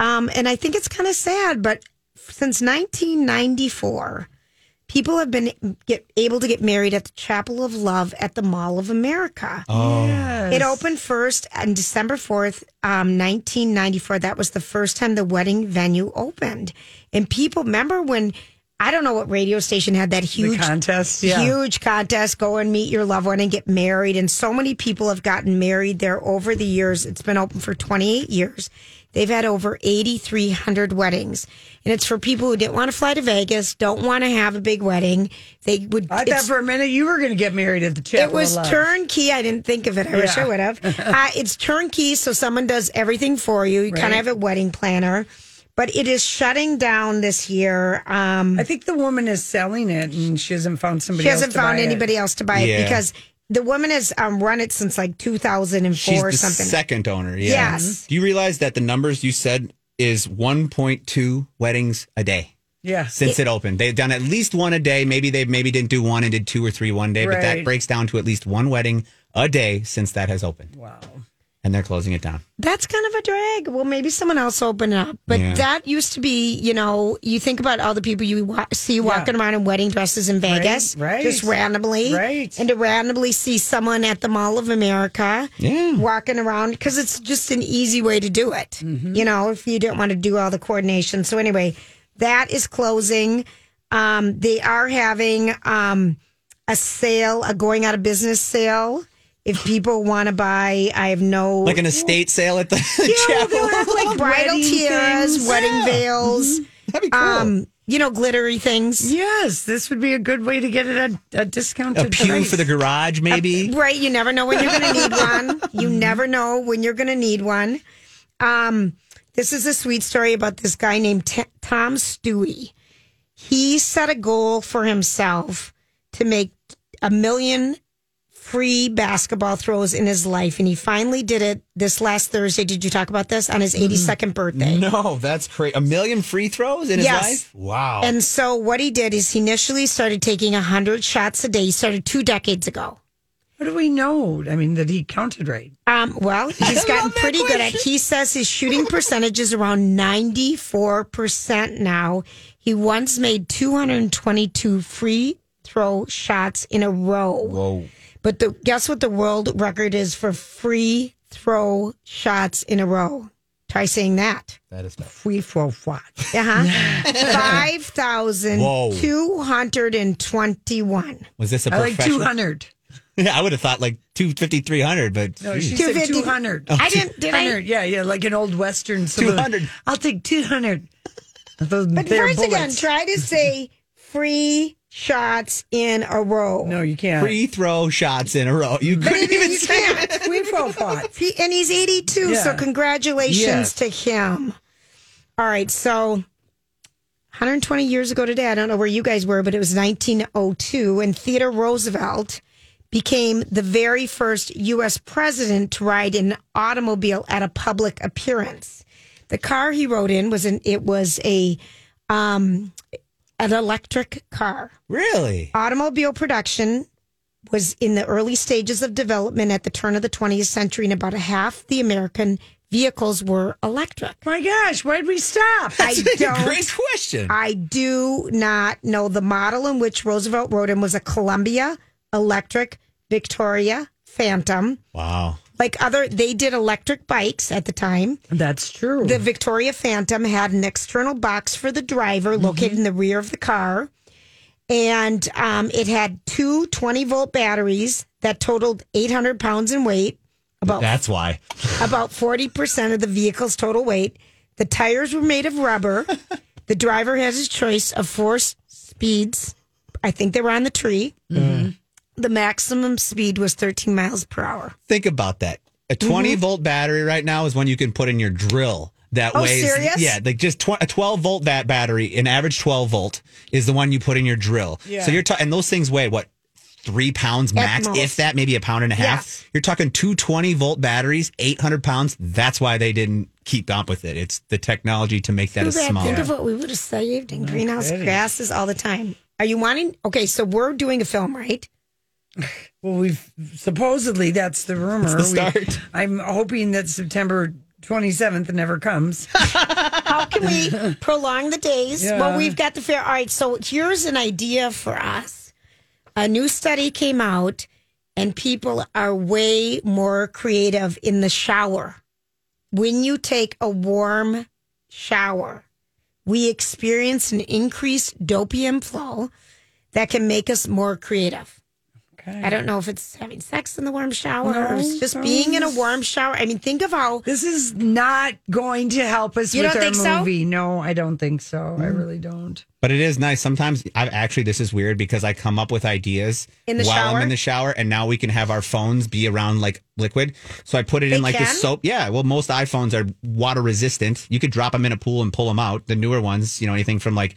um, 0.00 0.28
and 0.34 0.48
I 0.48 0.56
think 0.56 0.74
it's 0.74 0.88
kind 0.88 1.08
of 1.08 1.14
sad. 1.14 1.62
But 1.62 1.84
since 2.16 2.60
nineteen 2.60 3.24
ninety 3.24 3.68
four, 3.68 4.28
people 4.88 5.18
have 5.18 5.30
been 5.30 5.76
get 5.86 6.10
able 6.16 6.40
to 6.40 6.48
get 6.48 6.60
married 6.60 6.92
at 6.92 7.04
the 7.04 7.12
Chapel 7.12 7.64
of 7.64 7.72
Love 7.74 8.14
at 8.18 8.34
the 8.34 8.42
Mall 8.42 8.78
of 8.80 8.90
America. 8.90 9.64
Oh. 9.68 10.06
It 10.50 10.62
opened 10.62 10.98
first 11.00 11.48
on 11.56 11.74
December 11.74 12.14
4th, 12.14 12.62
um, 12.84 13.18
1994. 13.18 14.20
That 14.20 14.36
was 14.38 14.50
the 14.50 14.60
first 14.60 14.96
time 14.96 15.16
the 15.16 15.24
wedding 15.24 15.66
venue 15.66 16.12
opened. 16.14 16.72
And 17.12 17.28
people 17.28 17.64
remember 17.64 18.00
when, 18.00 18.32
I 18.78 18.90
don't 18.90 19.04
know 19.04 19.14
what 19.14 19.30
radio 19.30 19.58
station 19.58 19.94
had 19.94 20.10
that 20.10 20.22
huge 20.22 20.60
contest, 20.60 21.22
yeah. 21.22 21.40
huge 21.40 21.80
contest, 21.80 22.36
go 22.36 22.58
and 22.58 22.70
meet 22.70 22.90
your 22.90 23.06
loved 23.06 23.26
one 23.26 23.40
and 23.40 23.50
get 23.50 23.66
married. 23.66 24.16
And 24.16 24.30
so 24.30 24.52
many 24.52 24.74
people 24.74 25.08
have 25.08 25.22
gotten 25.22 25.58
married 25.58 25.98
there 25.98 26.22
over 26.22 26.54
the 26.54 26.66
years. 26.66 27.06
It's 27.06 27.22
been 27.22 27.38
open 27.38 27.60
for 27.60 27.74
28 27.74 28.28
years. 28.28 28.68
they've 29.12 29.30
had 29.30 29.46
over 29.46 29.78
8,300 29.80 30.92
weddings. 30.92 31.46
And 31.86 31.92
it's 31.94 32.04
for 32.04 32.18
people 32.18 32.48
who 32.48 32.56
didn't 32.56 32.74
want 32.74 32.90
to 32.90 32.96
fly 32.96 33.14
to 33.14 33.22
Vegas, 33.22 33.74
don't 33.76 34.02
want 34.02 34.24
to 34.24 34.28
have 34.30 34.56
a 34.56 34.60
big 34.60 34.82
wedding. 34.82 35.30
They 35.62 35.86
would. 35.88 36.08
I 36.10 36.24
thought 36.24 36.42
for 36.42 36.58
a 36.58 36.62
minute 36.62 36.86
you 36.86 37.06
were 37.06 37.16
going 37.16 37.30
to 37.30 37.36
get 37.36 37.54
married 37.54 37.82
at 37.82 37.94
the 37.94 38.20
it 38.20 38.30
was 38.30 38.58
turnkey. 38.68 39.32
I 39.32 39.40
didn't 39.40 39.64
think 39.64 39.86
of 39.86 39.96
it. 39.96 40.06
I 40.06 40.16
wish 40.16 40.36
I 40.36 40.46
would 40.46 40.60
have. 40.60 40.80
Uh, 41.16 41.28
it's 41.36 41.56
turnkey, 41.56 42.14
so 42.14 42.32
someone 42.32 42.66
does 42.66 42.90
everything 42.92 43.36
for 43.36 43.64
you. 43.64 43.82
You 43.82 43.92
kind 43.92 44.12
of 44.12 44.16
have 44.16 44.26
a 44.26 44.34
wedding 44.34 44.70
planner, 44.72 45.26
but 45.76 45.94
it 45.94 46.08
is 46.08 46.24
shutting 46.24 46.78
down 46.78 47.20
this 47.20 47.48
year. 47.50 48.02
Um, 48.06 48.58
I 48.58 48.64
think 48.64 48.84
the 48.86 48.94
woman 48.96 49.28
is 49.28 49.44
selling 49.44 49.90
it, 49.90 50.12
and 50.12 50.40
she 50.40 50.54
hasn't 50.54 50.78
found 50.80 51.02
somebody. 51.02 51.24
she 51.24 51.28
hasn't 51.30 51.48
else 51.50 51.54
to 51.54 51.60
found 51.60 51.76
buy 51.76 51.82
it. 51.82 51.86
anybody 51.86 52.16
else 52.16 52.34
to 52.36 52.44
buy 52.44 52.60
it 52.60 52.68
Yeah. 52.68 52.82
because 52.82 53.12
the 53.50 53.62
woman 53.62 53.90
has 53.90 54.12
um, 54.18 54.42
run 54.42 54.60
it 54.60 54.72
since 54.72 54.98
like 54.98 55.18
2004 55.18 55.94
She's 55.94 56.22
or 56.22 56.30
the 56.32 56.36
something. 56.36 56.66
second 56.66 57.06
owner. 57.06 57.36
Yeah. 57.36 57.72
Yes. 57.72 58.06
Do 58.08 58.14
you 58.16 58.22
realize 58.22 58.58
that 58.58 58.74
the 58.74 58.80
numbers 58.80 59.22
you 59.22 59.30
said 59.32 59.72
is 59.98 60.26
1.2 60.26 61.46
weddings 61.58 62.06
a 62.16 62.24
day? 62.24 62.52
Yeah, 62.82 63.06
since 63.08 63.40
it, 63.40 63.48
opened. 63.48 63.80
They've 63.80 63.94
done 63.94 64.12
at 64.12 64.22
least 64.22 64.54
one 64.54 64.72
a 64.72 64.78
day. 64.78 65.04
Maybe 65.04 65.30
they 65.30 65.44
maybe 65.44 65.72
didn't 65.72 65.90
do 65.90 66.04
one 66.04 66.22
and 66.22 66.30
did 66.30 66.46
two 66.46 66.64
or 66.64 66.70
three 66.70 66.92
one 66.92 67.12
day, 67.12 67.26
but 67.26 67.40
that 67.40 67.64
breaks 67.64 67.84
down 67.84 68.06
to 68.08 68.18
at 68.18 68.24
least 68.24 68.46
one 68.46 68.70
wedding 68.70 69.04
a 69.34 69.48
day 69.48 69.82
since 69.82 70.12
that 70.12 70.28
has 70.28 70.44
opened. 70.44 70.76
Wow. 70.76 71.00
And 71.66 71.74
they're 71.74 71.82
closing 71.82 72.12
it 72.12 72.22
down. 72.22 72.42
That's 72.60 72.86
kind 72.86 73.04
of 73.06 73.14
a 73.14 73.22
drag. 73.22 73.66
Well, 73.74 73.84
maybe 73.84 74.08
someone 74.08 74.38
else 74.38 74.62
open 74.62 74.92
it 74.92 74.96
up. 74.98 75.18
But 75.26 75.40
Yeah. 75.40 75.54
that 75.54 75.84
used 75.84 76.12
to 76.12 76.20
be, 76.20 76.54
you 76.54 76.72
know, 76.72 77.18
you 77.22 77.40
think 77.40 77.58
about 77.58 77.80
all 77.80 77.92
the 77.92 78.00
people 78.00 78.24
you 78.24 78.44
wa- 78.44 78.66
see 78.72 79.00
walking 79.00 79.34
around 79.34 79.54
in 79.54 79.64
wedding 79.64 79.88
dresses 79.90 80.28
in 80.28 80.38
Vegas, 80.38 80.94
right. 80.96 81.24
just 81.24 81.42
randomly, 81.42 82.14
Right. 82.14 82.56
And 82.56 82.68
to 82.68 82.76
randomly 82.76 83.32
see 83.32 83.58
someone 83.58 84.04
at 84.04 84.20
the 84.20 84.28
Mall 84.28 84.58
of 84.58 84.68
America, 84.68 85.48
Yeah. 85.58 85.96
walking 85.96 86.38
around 86.38 86.70
because 86.70 86.98
it's 86.98 87.18
just 87.18 87.50
an 87.50 87.64
easy 87.64 88.00
way 88.00 88.20
to 88.20 88.30
do 88.30 88.52
it. 88.52 88.78
Mm-hmm. 88.84 89.16
You 89.16 89.24
know, 89.24 89.50
if 89.50 89.66
you 89.66 89.80
didn't 89.80 89.98
want 89.98 90.10
to 90.10 90.16
do 90.16 90.36
all 90.36 90.50
the 90.52 90.60
coordination. 90.60 91.24
So 91.24 91.36
anyway, 91.36 91.74
that 92.18 92.48
is 92.52 92.68
closing. 92.68 93.44
Um, 93.90 94.38
they 94.38 94.60
are 94.60 94.86
having 94.86 95.52
um, 95.64 96.16
a 96.68 96.76
sale, 96.76 97.42
a 97.42 97.54
going 97.54 97.84
out 97.84 97.96
of 97.96 98.04
business 98.04 98.40
sale. 98.40 99.02
If 99.46 99.64
people 99.64 100.02
want 100.04 100.26
to 100.28 100.32
buy, 100.34 100.90
I 100.94 101.08
have 101.10 101.22
no 101.22 101.60
Like 101.60 101.78
an 101.78 101.86
estate 101.86 102.28
sale 102.30 102.58
at 102.58 102.68
the 102.68 102.76
yeah, 102.98 103.36
chapel. 103.38 103.48
they'll 103.56 103.68
have 103.68 103.88
like 103.88 104.18
bridal 104.18 104.54
Wedding 104.56 104.62
tiaras, 104.62 105.36
things. 105.36 105.48
wedding 105.48 105.84
veils, 105.84 106.60
That'd 106.88 107.02
be 107.02 107.10
cool. 107.10 107.20
um, 107.20 107.66
you 107.86 108.00
know, 108.00 108.10
glittery 108.10 108.58
things. 108.58 109.12
Yes, 109.12 109.62
this 109.62 109.88
would 109.90 110.00
be 110.00 110.14
a 110.14 110.18
good 110.18 110.44
way 110.44 110.58
to 110.58 110.68
get 110.68 110.86
it 110.88 110.96
at 110.96 111.40
a 111.40 111.44
discounted 111.44 112.06
a 112.06 112.10
pew 112.10 112.26
price. 112.26 112.50
for 112.50 112.56
the 112.56 112.64
garage, 112.64 113.20
maybe. 113.20 113.70
Right, 113.70 113.94
you 113.94 114.10
never 114.10 114.32
know 114.32 114.46
when 114.46 114.60
you're 114.62 114.72
going 114.78 114.92
to 114.94 115.00
need 115.00 115.12
one. 115.12 115.60
You 115.72 115.88
never 115.90 116.26
know 116.26 116.60
when 116.60 116.82
you're 116.82 116.94
going 116.94 117.06
to 117.06 117.14
need 117.14 117.42
one. 117.42 117.80
Um, 118.40 118.96
this 119.34 119.52
is 119.52 119.64
a 119.66 119.74
sweet 119.74 120.02
story 120.02 120.32
about 120.32 120.56
this 120.56 120.74
guy 120.74 120.98
named 120.98 121.26
T- 121.26 121.44
Tom 121.62 121.94
Stewie. 121.94 122.72
He 123.34 123.78
set 123.78 124.10
a 124.10 124.14
goal 124.16 124.60
for 124.62 124.84
himself 124.84 125.72
to 126.14 126.24
make 126.24 126.50
a 127.02 127.10
million 127.10 127.76
free 128.50 128.88
basketball 128.88 129.56
throws 129.56 129.92
in 129.92 130.06
his 130.06 130.24
life, 130.24 130.58
and 130.60 130.68
he 130.68 130.74
finally 130.76 131.22
did 131.24 131.42
it 131.42 131.62
this 131.74 132.00
last 132.00 132.30
Thursday. 132.30 132.64
Did 132.64 132.84
you 132.84 132.90
talk 132.90 133.10
about 133.10 133.28
this 133.28 133.50
on 133.50 133.60
his 133.60 133.74
82nd 133.74 134.34
birthday? 134.34 134.76
No, 134.78 135.16
that's 135.20 135.48
crazy. 135.48 135.74
A 135.74 135.80
million 135.80 136.22
free 136.22 136.48
throws 136.48 136.88
in 136.88 136.98
his 136.98 137.06
Yes. 137.06 137.22
life? 137.24 137.54
Wow. 137.54 138.02
And 138.04 138.22
so 138.22 138.54
what 138.54 138.78
he 138.78 138.92
did 138.92 139.14
is 139.14 139.30
he 139.32 139.40
initially 139.40 139.86
started 139.86 140.22
taking 140.22 140.52
100 140.52 141.02
shots 141.02 141.42
a 141.44 141.48
day. 141.48 141.64
He 141.64 141.70
started 141.72 142.06
two 142.06 142.22
decades 142.22 142.68
ago. 142.68 143.00
What 143.56 143.66
do 143.66 143.74
we 143.74 143.88
know? 143.88 144.44
I 144.48 144.54
mean, 144.54 144.74
that 144.74 144.90
he 144.90 145.02
counted 145.02 145.48
right. 145.48 145.72
Um, 145.88 146.16
well, 146.20 146.48
he's 146.50 146.84
gotten 146.84 147.04
love 147.06 147.14
that 147.14 147.20
pretty 147.20 147.38
good 147.38 147.60
at. 147.60 147.72
question. 147.72 147.80
He 147.90 147.98
says 147.98 148.32
his 148.32 148.46
shooting 148.46 148.86
percentage 148.86 149.40
is 149.40 149.52
around 149.54 149.96
ninety 149.96 150.56
four 150.56 151.04
percent 151.04 151.80
now. 151.80 152.22
He 152.58 152.74
once 152.74 153.18
made 153.18 153.48
two 153.48 153.72
hundred 153.74 153.96
and 154.02 154.12
twenty 154.12 154.46
two 154.46 154.82
free 154.82 155.38
throw 155.64 156.04
shots 156.06 156.66
in 156.66 156.82
a 156.82 156.90
row. 156.90 157.32
Whoa. 157.48 157.84
But 158.22 158.38
the 158.38 158.54
guess 158.64 158.88
what 158.88 159.00
the 159.00 159.10
world 159.10 159.60
record 159.60 159.94
is 159.94 160.14
for 160.14 160.32
free 160.32 161.14
throw 161.30 161.92
shots 162.04 162.62
in 162.64 162.80
a 162.80 162.86
row? 162.86 163.30
Try 163.68 163.84
saying 163.86 164.16
that. 164.16 164.58
That 164.70 164.84
is 164.84 164.94
tough. 164.96 165.24
We 165.24 165.40
for 165.40 165.70
what? 165.84 166.00
Uh 166.34 166.42
huh. 166.44 167.32
Five 167.32 167.84
thousand 167.84 168.60
two 168.98 169.38
hundred 169.42 169.94
and 169.94 170.18
twenty 170.18 170.82
one. 170.82 171.26
Was 171.38 171.50
this 171.50 171.66
a 171.66 171.74
I 171.74 171.78
like 171.78 171.94
professional? 171.94 172.18
two 172.18 172.24
hundred. 172.24 172.66
I 173.18 173.40
would 173.40 173.52
have 173.52 173.62
thought 173.62 173.80
like 173.80 173.96
250, 174.14 174.60
300, 174.60 175.14
but 175.14 175.42
No, 175.42 175.58
she 175.58 175.70
geez. 175.70 175.78
said 175.78 175.86
250. 176.06 176.12
two 176.12 176.22
hundred. 176.22 176.66
I 176.70 176.90
didn't. 176.90 177.18
Did 177.18 177.34
I? 177.34 177.56
yeah, 177.58 177.82
yeah, 177.82 178.02
like 178.02 178.24
an 178.24 178.34
old 178.34 178.54
western. 178.54 179.06
saloon. 179.06 179.36
200. 179.36 179.70
I'll 179.86 179.96
take 179.96 180.22
two 180.22 180.42
hundred. 180.42 180.86
Those, 181.58 181.86
But 181.86 182.06
they're 182.06 182.28
first 182.28 182.44
again, 182.44 182.70
try 182.74 183.06
to 183.06 183.18
say 183.18 183.70
free 183.94 184.75
shots 184.98 185.62
in 185.70 186.02
a 186.08 186.22
row. 186.22 186.64
No, 186.66 186.80
you 186.80 186.96
can't. 186.96 187.22
free 187.22 187.46
throw 187.46 187.90
shots 187.90 188.34
in 188.34 188.48
a 188.48 188.54
row. 188.54 188.78
You 188.80 188.96
couldn't 188.96 189.30
even 189.30 189.50
you 189.50 189.58
say 189.58 189.78
can't. 189.84 190.10
it. 190.10 190.28
We 190.30 190.42
for 190.44 190.70
what? 190.72 191.14
He, 191.14 191.34
and 191.38 191.52
he's 191.52 191.70
82, 191.70 192.34
so 192.36 192.50
Yeah. 192.52 192.56
congratulations 192.56 193.74
to 193.74 193.88
him. 193.88 194.54
All 195.36 195.44
right, 195.46 195.70
so 195.70 196.24
120 197.32 197.84
years 197.84 198.10
ago 198.10 198.24
today, 198.24 198.46
I 198.50 198.54
don't 198.54 198.68
know 198.68 198.78
where 198.78 198.86
you 198.86 199.02
guys 199.02 199.26
were, 199.26 199.42
but 199.42 199.54
it 199.54 199.58
was 199.58 199.74
1902, 199.74 201.00
and 201.00 201.14
Theodore 201.16 201.50
Roosevelt 201.50 202.40
became 202.90 203.40
the 203.50 203.60
very 203.60 204.06
first 204.06 204.56
U.S. 204.56 204.96
president 204.96 205.72
to 205.72 205.84
ride 205.84 206.14
an 206.14 206.38
automobile 206.54 207.26
at 207.28 207.42
a 207.42 207.48
public 207.50 208.02
appearance. 208.02 208.82
The 209.28 209.36
car 209.36 209.72
he 209.72 209.86
rode 209.86 210.10
in 210.10 210.30
was 210.30 210.46
an 210.46 210.60
it 210.64 210.82
was 210.82 211.20
a 211.22 211.58
um, 212.08 212.72
an 213.38 213.52
electric 213.52 214.24
car. 214.30 214.70
Really? 214.88 215.50
Automobile 215.54 216.12
production 216.12 216.86
was 217.52 217.76
in 217.80 217.94
the 217.94 218.04
early 218.06 218.34
stages 218.34 218.82
of 218.82 218.94
development 218.94 219.52
at 219.52 219.62
the 219.62 219.70
turn 219.70 219.94
of 219.94 220.02
the 220.02 220.10
20th 220.10 220.46
century, 220.46 220.84
and 220.86 220.92
about 220.92 221.14
a 221.14 221.18
half 221.18 221.66
the 221.68 221.80
American 221.80 222.38
vehicles 222.70 223.22
were 223.22 223.56
electric. 223.62 224.16
My 224.26 224.42
gosh, 224.42 224.84
why'd 224.84 225.06
we 225.06 225.18
stop? 225.18 225.72
I 225.78 225.94
don't. 226.16 226.44
Great 226.44 226.72
question. 226.74 227.28
I 227.30 227.52
do 227.52 228.28
not 228.32 228.82
know 228.82 229.08
the 229.08 229.20
model 229.20 229.66
in 229.68 229.78
which 229.78 230.04
Roosevelt 230.04 230.52
rode 230.52 230.70
in 230.70 230.80
was 230.80 230.94
a 230.94 231.00
Columbia 231.00 231.76
electric 232.12 232.78
Victoria 233.10 233.88
Phantom. 234.04 234.78
wow. 234.92 235.38
Like 235.58 235.76
other, 235.82 236.06
they 236.08 236.34
did 236.34 236.52
electric 236.52 237.06
bikes 237.06 237.50
at 237.50 237.64
the 237.64 237.72
time. 237.72 238.18
That's 238.28 238.70
true. 238.70 239.06
The 239.06 239.18
Victoria 239.18 239.72
Phantom 239.72 240.24
had 240.24 240.52
an 240.52 240.64
external 240.64 241.14
box 241.14 241.54
for 241.54 241.72
the 241.72 241.82
driver 241.82 242.36
located 242.36 242.74
in 242.78 242.84
the 242.84 242.92
rear 242.92 243.18
of 243.18 243.30
the 243.30 243.36
car. 243.38 243.88
And 244.68 245.26
um, 245.36 245.70
it 245.72 245.86
had 245.86 246.24
two 246.26 246.66
20 246.66 247.04
volt 247.04 247.32
batteries 247.32 248.04
that 248.20 248.40
totaled 248.40 248.82
800 248.94 249.38
pounds 249.38 249.70
in 249.72 249.84
weight, 249.84 250.18
about, 250.60 250.80
That's 250.80 251.08
why. 251.08 251.38
about 251.80 252.10
40% 252.10 252.92
of 252.94 253.00
the 253.00 253.06
vehicle's 253.06 253.54
total 253.56 253.84
weight. 253.84 254.18
The 254.56 254.64
tires 254.64 255.14
were 255.14 255.22
made 255.22 255.46
of 255.46 255.56
rubber. 255.58 256.04
the 256.66 256.74
driver 256.74 257.16
has 257.16 257.36
his 257.36 257.48
choice 257.48 257.92
of 257.92 258.08
four 258.08 258.36
s- 258.36 258.56
speeds. 258.66 259.54
I 260.02 260.10
think 260.10 260.32
they 260.34 260.40
were 260.40 260.50
on 260.50 260.64
the 260.64 260.70
tree. 260.70 261.14
The 262.16 262.28
maximum 262.28 262.98
speed 262.98 263.38
was 263.38 263.54
13 263.54 263.94
miles 263.94 264.24
per 264.24 264.42
hour. 264.42 264.74
Think 264.88 265.06
about 265.06 265.40
that. 265.40 265.60
A 265.90 265.96
20 265.96 266.34
volt 266.36 266.62
battery 266.62 267.02
right 267.02 267.24
now 267.24 267.46
is 267.46 267.54
one 267.54 267.66
you 267.66 267.76
can 267.76 267.92
put 267.92 268.08
in 268.08 268.18
your 268.18 268.30
drill. 268.30 268.92
That 269.12 269.32
Mm-hmm. 269.32 269.38
Oh, 269.38 269.42
weighs, 269.42 269.72
serious? 269.72 270.00
yeah, 270.00 270.18
like 270.24 270.36
just 270.36 270.58
tw- 270.58 270.80
a 270.80 270.86
12 270.86 271.20
volt 271.20 271.44
that 271.44 271.66
battery, 271.66 272.16
an 272.16 272.26
average 272.26 272.58
12 272.58 272.88
volt 272.90 273.22
is 273.52 273.64
the 273.66 273.72
one 273.72 273.92
you 273.92 274.00
put 274.00 274.16
in 274.16 274.26
your 274.26 274.36
drill. 274.36 274.80
Yeah. 274.86 275.04
So 275.04 275.12
you're 275.12 275.22
talking, 275.22 275.44
and 275.44 275.52
those 275.52 275.70
things 275.70 275.90
weigh 275.90 276.08
what, 276.08 276.26
three 276.80 277.12
pounds 277.12 277.54
max, 277.54 277.86
if 277.88 278.16
that, 278.16 278.34
maybe 278.36 278.56
a 278.56 278.60
pound 278.60 278.84
and 278.84 278.92
a 278.92 278.96
half. 278.96 279.18
Yes. 279.26 279.44
You're 279.54 279.60
talking 279.60 279.90
two 279.90 280.14
20 280.16 280.54
volt 280.54 280.80
batteries, 280.80 281.30
800 281.38 281.82
pounds. 281.84 282.16
That's 282.18 282.60
why 282.60 282.78
they 282.78 282.92
didn't 282.92 283.28
keep 283.44 283.70
up 283.70 283.88
with 283.88 284.04
it. 284.04 284.16
It's 284.16 284.40
the 284.48 284.58
technology 284.58 285.20
to 285.20 285.32
make 285.32 285.52
that 285.52 285.62
Too 285.62 285.68
as 285.68 285.76
bad. 285.76 285.90
small. 285.90 286.04
Think 286.04 286.18
of 286.18 286.28
what 286.28 286.44
we 286.44 286.54
would 286.54 286.68
have 286.70 286.78
saved 286.78 287.32
in 287.32 287.46
greenhouse 287.46 287.90
gases 287.90 288.50
all 288.50 288.66
the 288.66 288.74
time. 288.74 289.14
Are 289.38 289.46
you 289.46 289.56
wanting? 289.58 289.96
Okay, 290.04 290.26
so 290.26 290.44
we're 290.44 290.72
doing 290.72 291.00
a 291.00 291.04
film, 291.04 291.34
right? 291.36 291.66
Well, 292.82 292.94
we've 292.94 293.32
supposedly 293.54 294.30
that's 294.30 294.64
the 294.64 294.76
rumor. 294.76 295.10
That's 295.10 295.32
the 295.32 295.66
We- 295.68 295.76
I'm 296.00 296.18
hoping 296.18 296.72
that 296.72 296.88
September 296.88 297.54
27th 297.82 298.52
never 298.52 298.78
comes. 298.78 299.26
How 299.34 300.24
can 300.26 300.46
we 300.46 300.94
prolong 301.00 301.50
the 301.50 301.58
days? 301.58 302.02
Yeah. 302.04 302.18
Well, 302.18 302.38
we've 302.38 302.56
got 302.56 302.74
the 302.74 302.80
fair. 302.80 303.02
All 303.02 303.12
right, 303.12 303.30
so 303.30 303.58
here's 303.62 304.04
an 304.04 304.16
idea 304.16 304.70
for 304.70 304.94
us. 304.96 305.52
A 306.16 306.26
new 306.26 306.48
study 306.48 306.90
came 306.90 307.20
out, 307.20 307.66
and 308.16 308.34
people 308.34 308.84
are 308.94 309.14
way 309.14 309.80
more 309.84 310.26
creative 310.28 310.98
in 311.02 311.20
the 311.20 311.28
shower. 311.28 311.96
When 312.70 313.04
you 313.04 313.18
take 313.18 313.56
a 313.60 313.68
warm 313.68 314.46
shower, 314.88 315.64
we 316.24 316.48
experience 316.48 317.30
an 317.32 317.40
increased 317.40 318.24
dopium 318.24 318.82
flow 318.82 319.30
that 319.92 320.08
can 320.08 320.26
make 320.26 320.50
us 320.50 320.66
more 320.66 320.96
creative. 320.96 321.60
Okay. 322.28 322.42
I 322.42 322.50
don't 322.50 322.66
know 322.66 322.78
if 322.78 322.88
it's 322.88 323.14
having 323.14 323.40
sex 323.40 323.78
in 323.78 323.84
the 323.84 323.92
warm 323.92 324.10
shower 324.10 324.50
or 324.50 324.70
No, 324.70 324.78
it's 324.78 324.98
just 324.98 325.14
no, 325.14 325.22
being 325.22 325.54
in 325.54 325.62
a 325.62 325.70
warm 325.70 326.02
shower. 326.02 326.34
I 326.34 326.44
mean, 326.44 326.58
think 326.58 326.82
of 326.82 326.90
how 326.90 327.20
This 327.20 327.44
is 327.44 327.74
not 327.74 328.34
going 328.50 328.88
to 328.90 329.06
help 329.06 329.36
us 329.36 329.54
You 329.54 329.62
with 329.62 329.72
don't 329.72 329.76
our 329.76 329.92
think 329.92 329.94
so? 329.94 330.24
No, 330.48 330.80
I 330.80 330.92
don't 330.92 331.18
think 331.18 331.40
so. 331.40 331.76
I 331.78 331.82
mm. 331.82 331.96
really 331.96 332.18
don't. 332.18 332.64
But 332.82 332.90
it 332.90 333.00
is 333.00 333.18
nice. 333.18 333.40
Sometimes 333.40 333.84
I've 333.94 334.12
actually 334.12 334.42
this 334.42 334.60
is 334.60 334.72
weird 334.72 334.98
because 334.98 335.22
I 335.22 335.34
come 335.34 335.58
up 335.58 335.70
with 335.70 335.84
ideas 335.84 336.48
In 336.66 336.78
the 336.78 336.84
while 336.84 336.94
shower? 336.94 337.16
I'm 337.16 337.22
in 337.22 337.28
the 337.28 337.36
shower, 337.36 337.70
and 337.70 337.88
now 337.88 338.06
we 338.06 338.16
can 338.16 338.30
have 338.30 338.50
our 338.50 338.62
phones 338.62 339.06
be 339.06 339.28
around 339.28 339.60
like 339.60 339.82
liquid. 339.96 340.34
So 340.64 340.78
I 340.78 340.82
put 340.82 341.02
it 341.02 341.10
They 341.10 341.16
in 341.16 341.22
like 341.22 341.36
can? 341.36 341.44
this 341.44 341.60
soap. 341.60 341.80
Yeah. 341.82 342.08
Well, 342.08 342.24
most 342.24 342.50
iPhones 342.50 342.92
are 342.92 343.08
water 343.22 343.62
resistant. 343.62 344.26
You 344.30 344.38
could 344.40 344.50
drop 344.50 344.72
them 344.72 344.84
in 344.84 344.92
a 344.92 344.96
pool 344.96 345.22
and 345.22 345.32
pull 345.32 345.46
them 345.46 345.58
out. 345.58 345.86
The 345.86 345.96
newer 345.96 346.20
ones, 346.20 346.60
you 346.60 346.66
know, 346.66 346.74
anything 346.74 346.98
from 346.98 347.14
like 347.14 347.36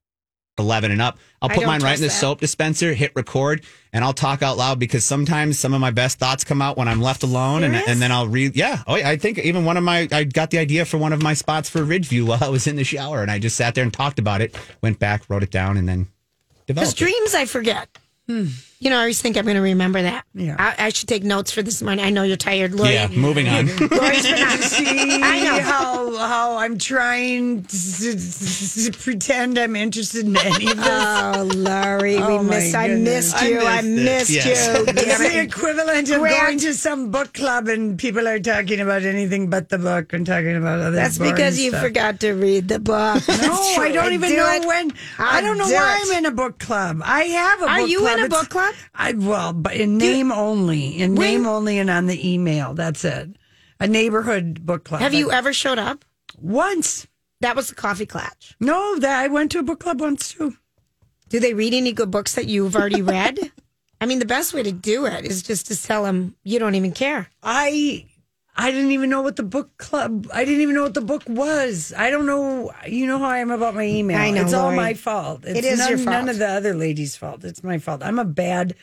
11 0.59 0.91
and 0.91 1.01
up. 1.01 1.17
I'll 1.41 1.49
put 1.49 1.65
mine 1.65 1.81
right 1.81 1.95
in 1.95 2.01
the 2.01 2.07
that. 2.07 2.13
soap 2.13 2.39
dispenser, 2.39 2.93
hit 2.93 3.11
record, 3.15 3.63
and 3.93 4.03
I'll 4.03 4.13
talk 4.13 4.41
out 4.41 4.57
loud 4.57 4.79
because 4.79 5.03
sometimes 5.03 5.57
some 5.57 5.73
of 5.73 5.81
my 5.81 5.91
best 5.91 6.19
thoughts 6.19 6.43
come 6.43 6.61
out 6.61 6.77
when 6.77 6.87
I'm 6.87 7.01
left 7.01 7.23
alone, 7.23 7.63
and, 7.63 7.75
and 7.75 8.01
then 8.01 8.11
I'll 8.11 8.27
read. 8.27 8.55
Yeah, 8.55 8.83
oh, 8.87 8.95
yeah, 8.95 9.09
I 9.09 9.17
think 9.17 9.39
even 9.39 9.65
one 9.65 9.77
of 9.77 9.83
my 9.83 10.07
I 10.11 10.23
got 10.23 10.51
the 10.51 10.59
idea 10.59 10.85
for 10.85 10.97
one 10.97 11.13
of 11.13 11.21
my 11.21 11.33
spots 11.33 11.69
for 11.69 11.81
Ridgeview 11.81 12.25
while 12.27 12.43
I 12.43 12.49
was 12.49 12.67
in 12.67 12.75
the 12.75 12.83
shower, 12.83 13.21
and 13.21 13.31
I 13.31 13.39
just 13.39 13.55
sat 13.55 13.75
there 13.75 13.83
and 13.83 13.93
talked 13.93 14.19
about 14.19 14.41
it. 14.41 14.55
Went 14.81 14.99
back, 14.99 15.23
wrote 15.29 15.43
it 15.43 15.51
down, 15.51 15.77
and 15.77 15.87
then 15.87 16.07
developed. 16.67 16.93
it. 16.93 17.03
dreams 17.03 17.33
I 17.33 17.45
forget. 17.45 17.89
Hmm. 18.27 18.47
You 18.81 18.89
know, 18.89 18.97
I 18.97 19.01
always 19.01 19.21
think 19.21 19.37
I'm 19.37 19.45
going 19.45 19.57
to 19.57 19.61
remember 19.61 20.01
that. 20.01 20.25
Yeah. 20.33 20.55
I, 20.57 20.87
I 20.87 20.89
should 20.89 21.07
take 21.07 21.23
notes 21.23 21.51
for 21.51 21.61
this 21.61 21.83
morning. 21.83 22.03
I 22.03 22.09
know 22.09 22.23
you're 22.23 22.35
tired, 22.35 22.73
Lori. 22.73 22.93
Yeah, 22.93 23.09
moving 23.09 23.47
on. 23.47 23.67
Lori's 23.67 24.23
been 24.23 24.41
on. 24.43 24.57
See 24.57 25.21
I 25.21 25.43
know. 25.43 25.59
how 25.61 26.17
how 26.17 26.57
I'm 26.57 26.79
trying 26.79 27.61
to, 27.63 28.17
to 28.17 28.91
pretend 28.99 29.59
I'm 29.59 29.75
interested 29.75 30.25
in 30.25 30.35
any 30.35 30.71
of 30.71 30.77
this. 30.77 30.87
Oh, 30.89 31.47
Lori, 31.55 32.15
we 32.15 32.21
Oh, 32.23 32.41
my 32.41 32.55
miss. 32.55 32.73
I 32.73 32.87
missed 32.87 33.41
you. 33.43 33.59
I 33.61 33.77
I 33.77 33.81
missed 33.83 34.31
missed. 34.31 34.45
Yes. 34.47 34.77
you. 34.79 34.85
It's 35.11 35.19
the 35.31 35.39
equivalent 35.41 36.09
of 36.09 36.19
Grant- 36.19 36.41
going 36.41 36.57
to 36.59 36.73
some 36.73 37.11
book 37.11 37.33
club 37.33 37.67
and 37.67 37.99
people 37.99 38.27
are 38.27 38.39
talking 38.39 38.79
about 38.79 39.03
anything 39.03 39.47
but 39.51 39.69
the 39.69 39.77
book 39.77 40.11
and 40.13 40.25
talking 40.25 40.55
about 40.55 40.79
other. 40.79 40.97
Things. 40.97 41.17
That's 41.19 41.31
because 41.31 41.59
you 41.59 41.69
stuff. 41.69 41.83
forgot 41.83 42.19
to 42.21 42.31
read 42.33 42.67
the 42.67 42.79
book. 42.79 43.21
No, 43.27 43.53
I 43.79 43.91
don't 43.93 44.13
even 44.13 44.35
know 44.35 44.51
it. 44.53 44.65
when. 44.65 44.91
I 45.19 45.37
I'll 45.37 45.41
don't 45.43 45.57
know 45.59 45.67
do 45.67 45.75
why 45.75 45.99
it. 46.01 46.07
I'm 46.11 46.17
in 46.17 46.25
a 46.25 46.31
book 46.31 46.57
club. 46.57 47.01
I 47.03 47.25
have 47.25 47.61
a. 47.61 47.65
Book 47.65 47.67
club. 47.67 47.77
Are 47.77 47.79
book 47.81 47.89
you 47.89 47.99
club. 47.99 48.19
in 48.19 48.25
a 48.25 48.29
book 48.29 48.49
club? 48.49 48.70
I 48.95 49.13
well, 49.13 49.53
but 49.53 49.75
in 49.75 49.97
name 49.97 50.31
only, 50.31 50.99
in 50.99 51.15
When- 51.15 51.27
name 51.27 51.45
only, 51.47 51.79
and 51.79 51.89
on 51.89 52.07
the 52.07 52.33
email. 52.33 52.73
That's 52.73 53.03
it. 53.05 53.35
A 53.79 53.87
neighborhood 53.87 54.65
book 54.65 54.83
club. 54.83 55.01
Have 55.01 55.13
you 55.13 55.31
ever 55.31 55.53
showed 55.53 55.79
up? 55.79 56.05
once? 56.39 57.07
That 57.41 57.55
was 57.55 57.69
the 57.69 57.75
coffee 57.75 58.05
clutch. 58.05 58.55
No, 58.59 58.97
that 58.99 59.19
I 59.19 59.27
went 59.27 59.51
to 59.51 59.59
a 59.59 59.63
book 59.63 59.79
club 59.79 59.99
once 59.99 60.33
too. 60.33 60.55
Do 61.29 61.39
they 61.39 61.53
read 61.53 61.73
any 61.73 61.91
good 61.91 62.11
books 62.11 62.35
that 62.35 62.45
you've 62.47 62.75
already 62.75 63.01
read? 63.01 63.39
I 64.01 64.05
mean, 64.05 64.19
the 64.19 64.25
best 64.25 64.53
way 64.53 64.63
to 64.63 64.71
do 64.71 65.05
it 65.05 65.25
is 65.25 65.41
just 65.43 65.67
to 65.67 65.81
tell 65.81 66.03
them 66.03 66.35
you 66.43 66.59
don't 66.59 66.75
even 66.75 66.91
care. 66.91 67.29
I 67.43 68.05
I 68.55 68.71
didn't 68.71 68.91
even 68.91 69.09
know 69.09 69.21
what 69.21 69.37
the 69.37 69.43
book 69.43 69.77
club. 69.77 70.27
I 70.33 70.43
didn't 70.43 70.61
even 70.61 70.75
know 70.75 70.83
what 70.83 70.93
the 70.93 71.01
book 71.01 71.23
was. 71.27 71.93
I 71.97 72.09
don't 72.09 72.25
know. 72.25 72.71
You 72.85 73.07
know 73.07 73.17
how 73.17 73.29
I 73.29 73.39
am 73.39 73.51
about 73.51 73.75
my 73.75 73.85
email. 73.85 74.17
I 74.17 74.31
know, 74.31 74.41
It's 74.41 74.53
all 74.53 74.71
my 74.71 74.93
fault. 74.93 75.45
It's 75.45 75.59
It 75.59 75.65
is 75.65 75.79
none, 75.79 75.89
your 75.89 75.97
fault. 75.97 76.09
None 76.09 76.29
of 76.29 76.37
the 76.37 76.47
other 76.47 76.73
ladies' 76.73 77.15
fault. 77.15 77.43
It's 77.43 77.63
my 77.63 77.77
fault. 77.77 78.03
I'm 78.03 78.19
a 78.19 78.25
bad. 78.25 78.75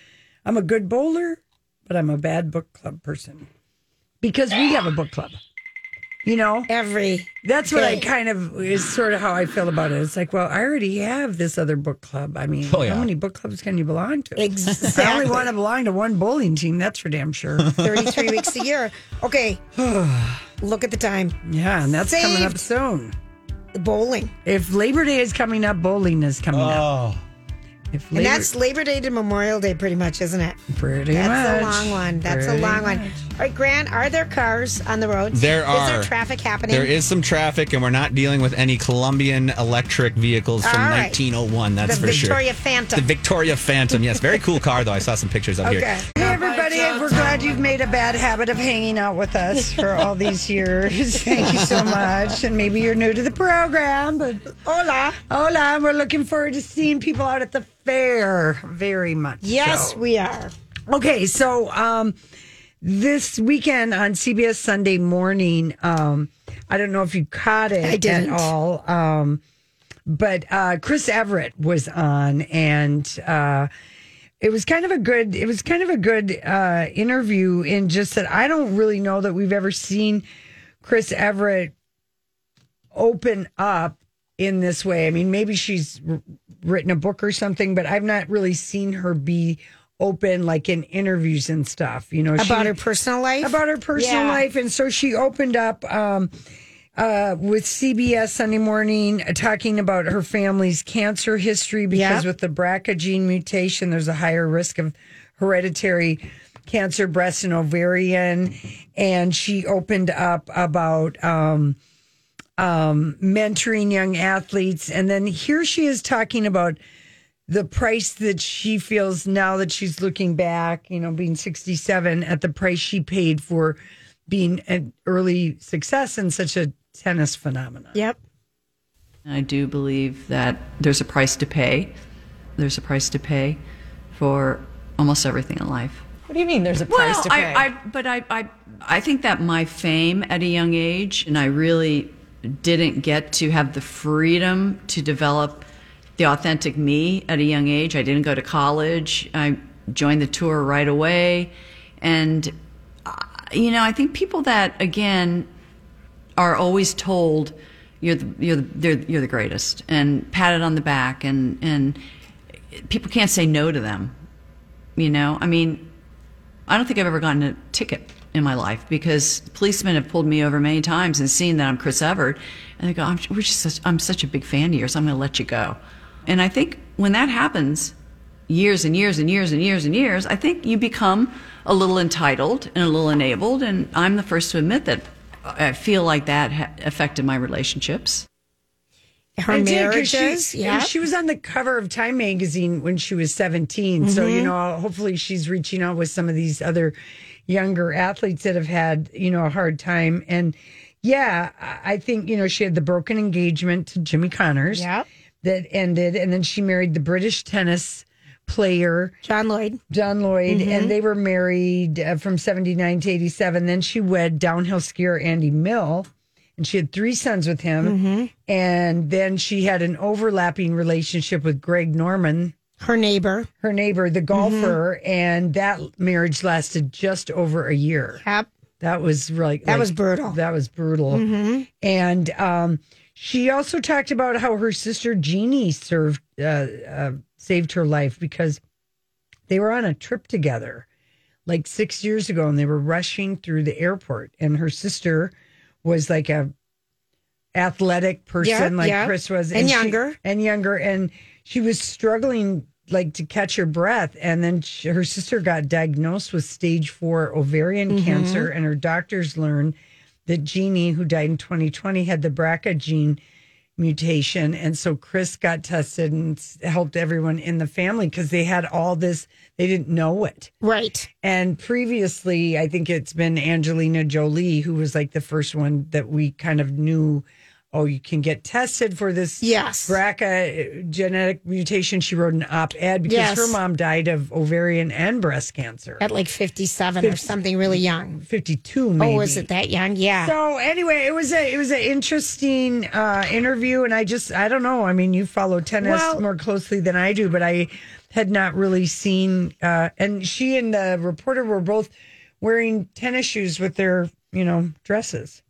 I'm 0.44 0.56
a 0.56 0.62
good 0.62 0.88
bowler, 0.88 1.42
but 1.86 1.96
I'm 1.96 2.08
a 2.08 2.16
bad 2.16 2.50
book 2.50 2.72
club 2.72 3.02
person 3.02 3.48
because 4.20 4.50
we 4.52 4.72
have 4.72 4.86
a 4.86 4.90
book 4.90 5.10
club. 5.10 5.30
You 6.28 6.36
know, 6.36 6.62
Every 6.68 7.26
that's 7.44 7.72
what 7.72 7.82
I 7.84 7.98
kind 8.00 8.28
of 8.28 8.60
is 8.60 8.86
sort 8.86 9.14
of 9.14 9.20
how 9.22 9.32
I 9.32 9.46
feel 9.46 9.68
about 9.70 9.92
it. 9.92 10.02
It's 10.02 10.14
like, 10.14 10.32
well, 10.34 10.46
I 10.46 10.60
already 10.60 10.98
have 10.98 11.38
this 11.38 11.56
other 11.56 11.74
book 11.74 12.02
club. 12.02 12.36
I 12.36 12.46
mean, 12.46 12.68
Oh, 12.74 12.82
yeah. 12.82 12.92
how 12.92 13.00
many 13.00 13.14
book 13.14 13.32
clubs 13.32 13.62
can 13.62 13.78
you 13.78 13.84
belong 13.84 14.22
to? 14.24 14.34
I 14.34 14.42
only 14.42 14.44
exactly 14.52 15.30
want 15.30 15.46
to 15.48 15.54
belong 15.54 15.86
to 15.86 15.92
one 15.92 16.18
bowling 16.18 16.54
team. 16.54 16.76
That's 16.76 16.98
for 16.98 17.08
damn 17.08 17.32
sure. 17.32 17.58
33 17.70 18.28
weeks 18.30 18.54
a 18.56 18.62
year. 18.64 18.90
Okay. 19.22 19.58
Look 20.60 20.84
at 20.84 20.90
the 20.90 20.98
time. 20.98 21.32
Yeah, 21.50 21.82
and 21.84 21.94
that's 21.94 22.10
coming 22.10 22.42
up 22.44 22.58
Saved. 22.58 22.60
soon. 22.60 23.12
Bowling. 23.82 24.28
If 24.44 24.74
Labor 24.74 25.04
Day 25.06 25.20
is 25.20 25.32
coming 25.32 25.64
up, 25.64 25.80
bowling 25.80 26.22
is 26.22 26.40
coming 26.42 26.60
up. 26.60 26.76
Oh. 26.78 27.14
If 27.92 28.10
And 28.10 28.24
that's 28.24 28.54
Labor 28.54 28.84
Day 28.84 29.00
to 29.00 29.10
Memorial 29.10 29.60
Day, 29.60 29.74
pretty 29.74 29.96
much, 29.96 30.20
isn't 30.20 30.40
it? 30.40 30.54
pretty 30.76 31.14
much. 31.14 31.26
That's 31.26 31.62
a 31.62 31.64
long 31.64 31.90
one. 31.90 32.20
That's 32.20 32.44
a 32.44 32.48
Pretty 32.50 32.62
long 32.62 32.82
one. 32.82 32.98
All 33.00 33.38
right, 33.38 33.54
Grant, 33.54 33.92
are 33.92 34.10
there 34.10 34.24
cars 34.26 34.80
on 34.86 35.00
the 35.00 35.08
road? 35.08 35.32
There 35.34 35.60
Is 35.60 35.66
there 35.66 36.00
are. 36.00 36.02
traffic 36.02 36.40
happening? 36.40 36.74
there 36.74 36.84
is 36.84 37.04
some 37.04 37.22
traffic, 37.22 37.72
and 37.72 37.80
we're 37.82 37.90
not 37.90 38.14
dealing 38.14 38.42
with 38.42 38.52
any 38.54 38.76
Colombian 38.76 39.50
electric 39.50 40.14
vehicles 40.14 40.66
from 40.66 40.80
All 40.80 40.88
right. 40.88 41.04
1901. 41.04 41.74
That's 41.74 41.98
the 41.98 42.06
for 42.08 42.12
sure. 42.12 42.28
The 42.28 42.34
Victoria 42.34 42.54
Phantom. 42.54 43.00
The 43.00 43.06
Victoria 43.06 43.56
Phantom. 43.56 44.02
Yes, 44.02 44.20
very 44.20 44.38
cool 44.38 44.60
car 44.60 44.84
though. 44.84 44.92
I 44.92 44.98
saw 44.98 45.14
some 45.14 45.28
pictures 45.28 45.58
up 45.60 45.68
okay. 45.68 45.78
here. 45.78 45.86
Hey, 46.16 46.34
everybody. 46.34 46.76
We're 47.00 47.08
glad 47.08 47.42
you've 47.42 47.58
made 47.58 47.80
a 47.80 47.86
bad 47.86 48.14
habit 48.16 48.48
of 48.48 48.56
hanging 48.56 48.98
out 48.98 49.16
with 49.16 49.34
us 49.36 49.72
for 49.74 49.92
all 49.92 50.14
these 50.14 50.50
years. 50.50 51.22
Thank 51.22 51.52
you 51.52 51.60
so 51.60 51.82
much. 51.84 52.44
And 52.44 52.56
maybe 52.56 52.80
you're 52.80 52.94
new 52.94 53.12
to 53.12 53.22
the 53.22 53.30
program, 53.30 54.18
but 54.18 54.36
Hola. 54.66 55.14
hola. 55.30 55.78
We're 55.80 55.92
looking 55.92 56.24
forward 56.24 56.54
to 56.54 56.62
seeing 56.62 57.00
people 57.00 57.24
out 57.24 57.40
at 57.40 57.52
the 57.52 57.64
fair 57.88 58.52
very 58.64 59.14
much. 59.14 59.38
Yes, 59.40 59.92
so. 59.92 59.98
we 59.98 60.18
are. 60.18 60.50
Okay, 60.92 61.24
so 61.24 61.70
um, 61.70 62.14
this 62.82 63.38
weekend 63.38 63.94
on 63.94 64.12
CBS 64.12 64.56
Sunday 64.56 64.98
Morning, 64.98 65.74
um, 65.82 66.28
I 66.68 66.76
don't 66.76 66.92
know 66.92 67.02
if 67.02 67.14
you 67.14 67.24
caught 67.24 67.72
it 67.72 67.86
I 67.86 67.96
didn't. 67.96 68.30
at 68.30 68.40
all, 68.40 68.84
um, 68.90 69.40
but 70.06 70.44
uh, 70.50 70.76
Chris 70.82 71.08
Evert 71.08 71.58
was 71.58 71.88
on, 71.88 72.42
and 72.42 73.18
uh, 73.26 73.68
it 74.38 74.52
was 74.52 74.66
kind 74.66 74.84
of 74.84 74.90
a 74.90 74.98
good. 74.98 75.34
It 75.34 75.46
was 75.46 75.62
kind 75.62 75.82
of 75.82 75.88
a 75.88 75.96
good 75.96 76.38
uh, 76.44 76.86
interview 76.92 77.62
in 77.62 77.88
just 77.88 78.16
that 78.16 78.30
I 78.30 78.48
don't 78.48 78.76
really 78.76 79.00
know 79.00 79.22
that 79.22 79.32
we've 79.32 79.52
ever 79.52 79.70
seen 79.70 80.24
Chris 80.82 81.10
Evert 81.10 81.72
open 82.94 83.48
up 83.56 83.96
in 84.36 84.60
this 84.60 84.84
way. 84.84 85.06
I 85.06 85.10
mean, 85.10 85.30
maybe 85.30 85.54
she's 85.54 86.02
written 86.64 86.90
a 86.90 86.96
book 86.96 87.22
or 87.22 87.32
something, 87.32 87.74
but 87.74 87.86
I've 87.86 88.02
not 88.02 88.28
really 88.28 88.54
seen 88.54 88.92
her 88.94 89.14
be 89.14 89.58
open 90.00 90.44
like 90.46 90.68
in 90.68 90.84
interviews 90.84 91.50
and 91.50 91.66
stuff. 91.66 92.12
You 92.12 92.22
know, 92.22 92.34
About 92.34 92.46
she- 92.46 92.66
her 92.68 92.74
personal 92.74 93.20
life? 93.20 93.46
about 93.46 93.68
her 93.68 93.78
personal 93.78 94.24
Yeah. 94.24 94.28
life, 94.28 94.56
and 94.56 94.70
so 94.70 94.90
she 94.90 95.14
opened 95.14 95.56
up. 95.56 95.84
Um, 95.92 96.30
uh, 96.96 97.36
with 97.38 97.64
CBS 97.64 98.32
Sunday 98.32 98.58
Morning, 98.58 99.22
uh, 99.22 99.32
talking 99.32 99.78
about 99.78 100.06
her 100.06 100.20
family's 100.20 100.82
cancer 100.82 101.36
history 101.36 101.86
because 101.86 102.24
Yep. 102.24 102.24
with 102.24 102.38
the 102.38 102.48
BRCA 102.48 102.96
gene 102.96 103.28
mutation, 103.28 103.90
there's 103.90 104.08
a 104.08 104.14
higher 104.14 104.48
risk 104.48 104.78
of 104.80 104.92
hereditary 105.36 106.18
cancer, 106.66 107.06
breast 107.06 107.44
and 107.44 107.52
ovarian. 107.52 108.52
And 108.96 109.32
she 109.34 109.64
opened 109.64 110.10
up 110.10 110.50
about 110.54 111.22
um, 111.24 111.76
um, 112.58 113.16
mentoring 113.22 113.90
young 113.90 114.16
athletes. 114.16 114.90
And 114.90 115.08
then 115.08 115.26
here 115.26 115.64
she 115.64 115.86
is 115.86 116.02
talking 116.02 116.44
about 116.44 116.76
the 117.46 117.64
price 117.64 118.12
that 118.14 118.40
she 118.40 118.78
feels 118.78 119.26
now 119.26 119.56
that 119.56 119.72
she's 119.72 120.02
looking 120.02 120.36
back, 120.36 120.90
you 120.90 121.00
know, 121.00 121.12
being 121.12 121.34
67, 121.34 122.24
at 122.24 122.42
the 122.42 122.50
price 122.50 122.78
she 122.78 123.00
paid 123.00 123.42
for 123.42 123.76
being 124.28 124.60
an 124.66 124.92
early 125.06 125.56
success 125.58 126.18
in 126.18 126.30
such 126.30 126.56
a 126.56 126.70
tennis 126.92 127.34
phenomenon. 127.34 127.92
Yep. 127.94 128.18
I 129.24 129.40
do 129.40 129.66
believe 129.66 130.28
that 130.28 130.58
there's 130.80 131.00
a 131.00 131.04
price 131.04 131.36
to 131.36 131.46
pay. 131.46 131.92
There's 132.56 132.76
a 132.76 132.82
price 132.82 133.08
to 133.10 133.18
pay 133.18 133.56
for 134.12 134.60
almost 134.98 135.24
everything 135.24 135.58
in 135.60 135.68
life. 135.68 136.02
What 136.26 136.34
do 136.34 136.40
you 136.40 136.46
mean? 136.46 136.64
There's 136.64 136.80
a 136.82 136.86
price 136.86 137.14
Well, 137.16 137.22
to 137.24 137.30
pay? 137.30 137.54
I, 137.54 137.66
I, 137.66 137.70
but 137.86 138.06
I, 138.06 138.24
I, 138.28 138.48
I 138.82 139.00
think 139.00 139.22
that 139.22 139.40
my 139.40 139.64
fame 139.64 140.24
at 140.28 140.42
a 140.42 140.46
young 140.46 140.74
age, 140.74 141.26
and 141.26 141.38
I 141.38 141.46
really 141.46 142.12
didn't 142.62 143.00
get 143.00 143.32
to 143.34 143.50
have 143.50 143.74
the 143.74 143.80
freedom 143.80 144.80
to 144.88 145.02
develop 145.02 145.64
the 146.16 146.24
authentic 146.24 146.76
me 146.76 147.24
at 147.28 147.38
a 147.38 147.42
young 147.42 147.68
age. 147.68 147.96
I 147.96 148.02
didn't 148.02 148.22
go 148.22 148.34
to 148.34 148.42
college. 148.42 149.30
I 149.34 149.58
joined 149.92 150.22
the 150.22 150.26
tour 150.26 150.62
right 150.62 150.86
away, 150.86 151.50
and 152.00 152.52
uh, 153.06 153.12
you 153.52 153.70
know, 153.70 153.82
I 153.82 153.92
think 153.92 154.12
people 154.12 154.42
that 154.42 154.80
again 154.80 155.48
are 156.36 156.54
always 156.54 156.94
told 156.94 157.52
you're 158.00 158.14
the, 158.14 158.44
you're 158.44 158.56
the, 158.56 159.04
you're 159.08 159.20
the 159.20 159.26
greatest 159.26 159.82
and 159.88 160.30
patted 160.30 160.62
on 160.62 160.76
the 160.76 160.80
back 160.80 161.24
and 161.24 161.58
and 161.62 161.98
people 162.88 163.10
can't 163.10 163.30
say 163.30 163.46
no 163.46 163.72
to 163.72 163.80
them. 163.80 164.14
You 164.94 165.10
know, 165.10 165.38
I 165.40 165.46
mean, 165.46 165.90
I 166.66 166.76
don't 166.76 166.86
think 166.86 166.98
I've 166.98 167.06
ever 167.06 167.20
gotten 167.20 167.42
a 167.42 167.56
ticket 167.72 168.10
in 168.34 168.44
my 168.44 168.54
life 168.54 168.84
because 168.88 169.40
policemen 169.54 169.94
have 169.94 170.08
pulled 170.08 170.26
me 170.26 170.44
over 170.44 170.60
many 170.60 170.80
times 170.80 171.18
and 171.20 171.28
seen 171.30 171.56
that 171.56 171.68
I'm 171.68 171.78
Chris 171.78 172.02
Evert, 172.02 172.38
and 172.78 172.88
they 172.88 172.94
go, 172.94 173.02
I'm, 173.02 173.18
we're 173.30 173.40
just 173.42 173.60
such, 173.60 173.80
I'm 173.84 173.98
such 173.98 174.22
a 174.22 174.26
big 174.26 174.44
fan 174.44 174.72
of 174.74 174.78
yours, 174.80 174.94
I'm 174.96 175.04
going 175.04 175.14
to 175.14 175.20
let 175.20 175.38
you 175.38 175.44
go. 175.44 175.76
And 176.26 176.42
I 176.42 176.48
think 176.48 176.78
when 176.96 177.12
that 177.12 177.28
happens, 177.28 177.94
years 178.48 178.84
and 178.84 178.96
years 178.96 179.18
and 179.18 179.28
years 179.30 179.52
and 179.52 179.62
years 179.62 179.84
and 179.84 179.94
years, 179.94 180.26
I 180.26 180.36
think 180.36 180.64
you 180.66 180.76
become 180.78 181.32
a 181.66 181.74
little 181.74 181.98
entitled 181.98 182.70
and 182.74 182.84
a 182.84 182.88
little 182.88 183.10
enabled. 183.10 183.62
And 183.62 183.88
I'm 183.94 184.16
the 184.16 184.22
first 184.22 184.50
to 184.52 184.58
admit 184.58 184.84
that 184.86 185.02
I 185.44 185.72
feel 185.72 186.02
like 186.04 186.26
that 186.26 186.52
ha- 186.52 186.70
affected 186.84 187.24
my 187.24 187.36
relationships. 187.36 188.26
Her 189.38 189.54
It 189.54 189.66
did, 189.66 189.92
'cause 189.92 190.12
marriages, 190.14 190.50
she, 190.50 190.58
yeah. 190.62 190.80
She 190.80 190.98
was 190.98 191.14
on 191.14 191.26
the 191.26 191.36
cover 191.36 191.78
of 191.78 191.88
Time 191.88 192.16
magazine 192.16 192.82
when 192.82 192.96
she 192.96 193.14
was 193.14 193.32
17. 193.34 194.08
So, 194.08 194.22
Mm-hmm. 194.22 194.34
you 194.36 194.42
know, 194.42 194.76
hopefully 194.76 195.16
she's 195.16 195.48
reaching 195.48 195.80
out 195.80 195.96
with 195.96 196.10
some 196.10 196.28
of 196.28 196.34
these 196.34 196.60
other 196.60 196.92
younger 197.48 197.92
athletes 197.92 198.44
that 198.44 198.54
have 198.54 198.68
had, 198.68 199.10
you 199.12 199.30
know, 199.32 199.44
a 199.44 199.50
hard 199.50 199.78
time. 199.80 200.24
And 200.28 200.54
yeah, 201.02 201.50
I 201.84 201.96
think, 201.96 202.28
you 202.28 202.36
know, 202.36 202.46
she 202.46 202.62
had 202.62 202.76
the 202.76 202.80
broken 202.80 203.18
engagement 203.18 203.88
to 203.88 203.98
Jimmy 203.98 204.28
Connors 204.28 204.80
Yep. 204.80 205.06
that 205.42 205.66
ended. 205.72 206.14
And 206.14 206.32
then 206.32 206.42
she 206.44 206.60
married 206.62 206.94
the 206.94 207.00
British 207.00 207.42
tennis 207.44 208.04
player, 208.46 209.12
John 209.22 209.48
Lloyd. 209.48 209.78
John 209.90 210.20
Lloyd, 210.20 210.58
Mm-hmm. 210.58 210.70
and 210.70 210.90
they 210.90 211.00
were 211.00 211.14
married 211.14 212.00
uh, 212.00 212.16
from 212.16 212.38
79 212.38 213.00
to 213.00 213.10
87. 213.10 213.66
Then 213.66 213.80
she 213.80 214.00
wed 214.00 214.38
downhill 214.38 214.80
skier 214.80 215.22
Andy 215.22 215.50
Mill, 215.50 216.06
and 216.56 216.66
she 216.66 216.78
had 216.78 216.90
three 216.92 217.14
sons 217.14 217.46
with 217.46 217.60
him. 217.60 217.86
Mm-hmm. 217.86 218.24
And 218.48 219.10
then 219.10 219.36
she 219.36 219.64
had 219.64 219.82
an 219.82 219.96
overlapping 219.98 220.74
relationship 220.74 221.44
with 221.44 221.60
Greg 221.60 221.94
Norman, 221.94 222.54
Her 222.80 222.96
neighbor. 222.96 223.46
her 223.62 223.72
neighbor, 223.72 224.08
the 224.10 224.20
golfer, 224.20 224.98
Mm-hmm. 225.04 225.10
and 225.10 225.54
that 225.54 225.80
marriage 225.98 226.42
lasted 226.44 226.92
just 226.92 227.30
over 227.32 227.66
a 227.68 227.74
year. 227.74 228.20
Yep. 228.26 228.48
That 228.80 229.02
was 229.02 229.30
like 229.30 229.64
That 229.64 229.78
was 229.78 229.90
brutal. 229.90 230.30
That 230.32 230.52
was 230.52 230.68
brutal. 230.68 231.14
And 231.82 232.30
um, 232.38 232.78
she 233.14 233.50
also 233.50 233.80
talked 233.80 234.12
about 234.12 234.36
how 234.36 234.56
her 234.56 234.70
sister 234.70 235.14
Jeannie 235.16 235.72
served, 235.72 236.22
uh, 236.40 236.66
uh, 236.88 237.12
saved 237.36 237.72
her 237.72 237.84
life 237.84 238.20
because 238.20 238.60
they 239.48 239.58
were 239.58 239.72
on 239.72 239.84
a 239.84 239.94
trip 239.94 240.28
together, 240.28 240.86
like 241.46 241.66
six 241.66 242.04
years 242.04 242.28
ago, 242.30 242.48
and 242.48 242.56
they 242.56 242.66
were 242.66 242.78
rushing 242.78 243.36
through 243.36 243.64
the 243.64 243.76
airport, 243.80 244.32
and 244.38 244.58
her 244.58 244.70
sister 244.70 245.32
was 245.82 246.08
like 246.08 246.28
a 246.28 246.50
athletic 247.54 248.24
person, 248.26 248.52
Yeah, 248.52 248.68
like 248.78 248.88
yeah. 248.88 249.06
Chris 249.06 249.28
was, 249.30 249.50
And 249.52 249.68
she- 249.68 249.74
younger. 249.74 250.16
and 250.22 250.40
younger, 250.42 250.76
and 250.76 251.10
she 251.48 251.62
was 251.62 251.80
struggling 251.80 252.66
like 252.90 253.14
to 253.14 253.24
catch 253.24 253.56
her 253.56 253.64
breath 253.66 254.14
and 254.20 254.44
then 254.44 254.60
she, 254.60 254.88
her 254.88 255.04
sister 255.04 255.40
got 255.40 255.66
diagnosed 255.68 256.32
with 256.32 256.44
stage 256.44 256.90
4 256.90 257.34
ovarian 257.36 257.90
Mm-hmm. 257.92 258.04
cancer 258.04 258.48
and 258.48 258.64
her 258.66 258.74
doctors 258.74 259.36
learned 259.38 259.74
that 260.26 260.44
Jeannie 260.44 260.90
who 260.92 261.04
died 261.06 261.30
in 261.30 261.38
2020 261.38 262.04
had 262.04 262.20
the 262.22 262.30
BRCA 262.30 262.76
gene 262.76 263.18
mutation 263.76 264.54
and 264.54 264.76
so 264.76 264.96
Chris 264.96 265.36
got 265.36 265.62
tested 265.62 266.12
and 266.12 266.38
helped 266.62 266.96
everyone 266.96 267.38
in 267.38 267.58
the 267.58 267.66
family 267.66 268.08
because 268.08 268.30
they 268.30 268.42
had 268.44 268.66
all 268.66 268.96
this 268.96 269.28
they 269.56 269.66
didn't 269.66 269.88
know 269.88 270.24
it 270.24 270.50
Right. 270.60 271.08
and 271.22 271.58
previously, 271.58 272.58
I 272.58 272.66
think 272.68 272.90
it's 272.90 273.12
been 273.12 273.38
Angelina 273.38 274.02
Jolie 274.04 274.60
who 274.60 274.74
was 274.74 274.94
like 274.94 275.12
the 275.12 275.20
first 275.20 275.54
one 275.54 275.86
that 275.90 276.08
we 276.08 276.32
kind 276.32 276.60
of 276.60 276.72
knew. 276.72 277.22
Oh, 277.70 277.84
you 277.84 278.00
can 278.00 278.22
get 278.22 278.44
tested 278.44 278.96
for 278.96 279.12
this 279.12 279.42
Yes. 279.42 279.86
BRCA 279.90 280.88
genetic 280.88 281.44
mutation. 281.44 282.00
She 282.00 282.14
wrote 282.14 282.32
an 282.32 282.46
op-ed 282.48 283.02
because 283.02 283.16
Yes. 283.18 283.36
her 283.36 283.46
mom 283.48 283.76
died 283.76 284.08
of 284.08 284.32
ovarian 284.32 284.90
and 284.90 285.20
breast 285.20 285.52
cancer. 285.52 285.98
At 286.00 286.10
like 286.10 286.28
57 286.28 287.04
or 287.04 287.14
something 287.16 287.58
really 287.58 287.78
young. 287.78 288.20
Fifty-two, 288.22 288.90
maybe. 288.94 289.12
Oh, 289.14 289.18
was 289.18 289.36
it 289.36 289.48
that 289.48 289.68
young? 289.68 289.96
Yeah. 289.96 290.26
So 290.26 290.56
anyway, 290.56 291.04
it 291.06 291.14
was 291.14 291.30
a 291.32 291.52
it 291.52 291.58
was 291.58 291.70
an 291.70 291.80
interesting 291.80 292.86
uh, 292.86 293.26
interview, 293.30 293.84
and 293.84 293.92
I 293.92 294.04
just 294.04 294.32
I 294.32 294.48
don't 294.48 294.62
know. 294.62 294.86
I 294.86 294.94
mean, 294.94 295.12
you 295.12 295.26
follow 295.26 295.60
tennis 295.60 295.90
Well- 296.00 296.20
more 296.22 296.36
closely 296.36 296.80
than 296.80 296.96
I 296.96 297.12
do, 297.12 297.28
but 297.28 297.42
I 297.42 297.68
had 298.12 298.30
not 298.30 298.54
really 298.54 298.86
seen. 298.86 299.52
Uh, 299.60 299.90
and 299.98 300.26
she 300.26 300.56
and 300.56 300.72
the 300.72 300.98
reporter 300.98 301.44
were 301.44 301.60
both 301.60 301.90
wearing 302.40 302.86
tennis 302.94 303.26
shoes 303.26 303.60
with 303.60 303.74
their 303.74 304.08
you 304.32 304.44
know 304.44 304.70
dresses. 304.84 305.42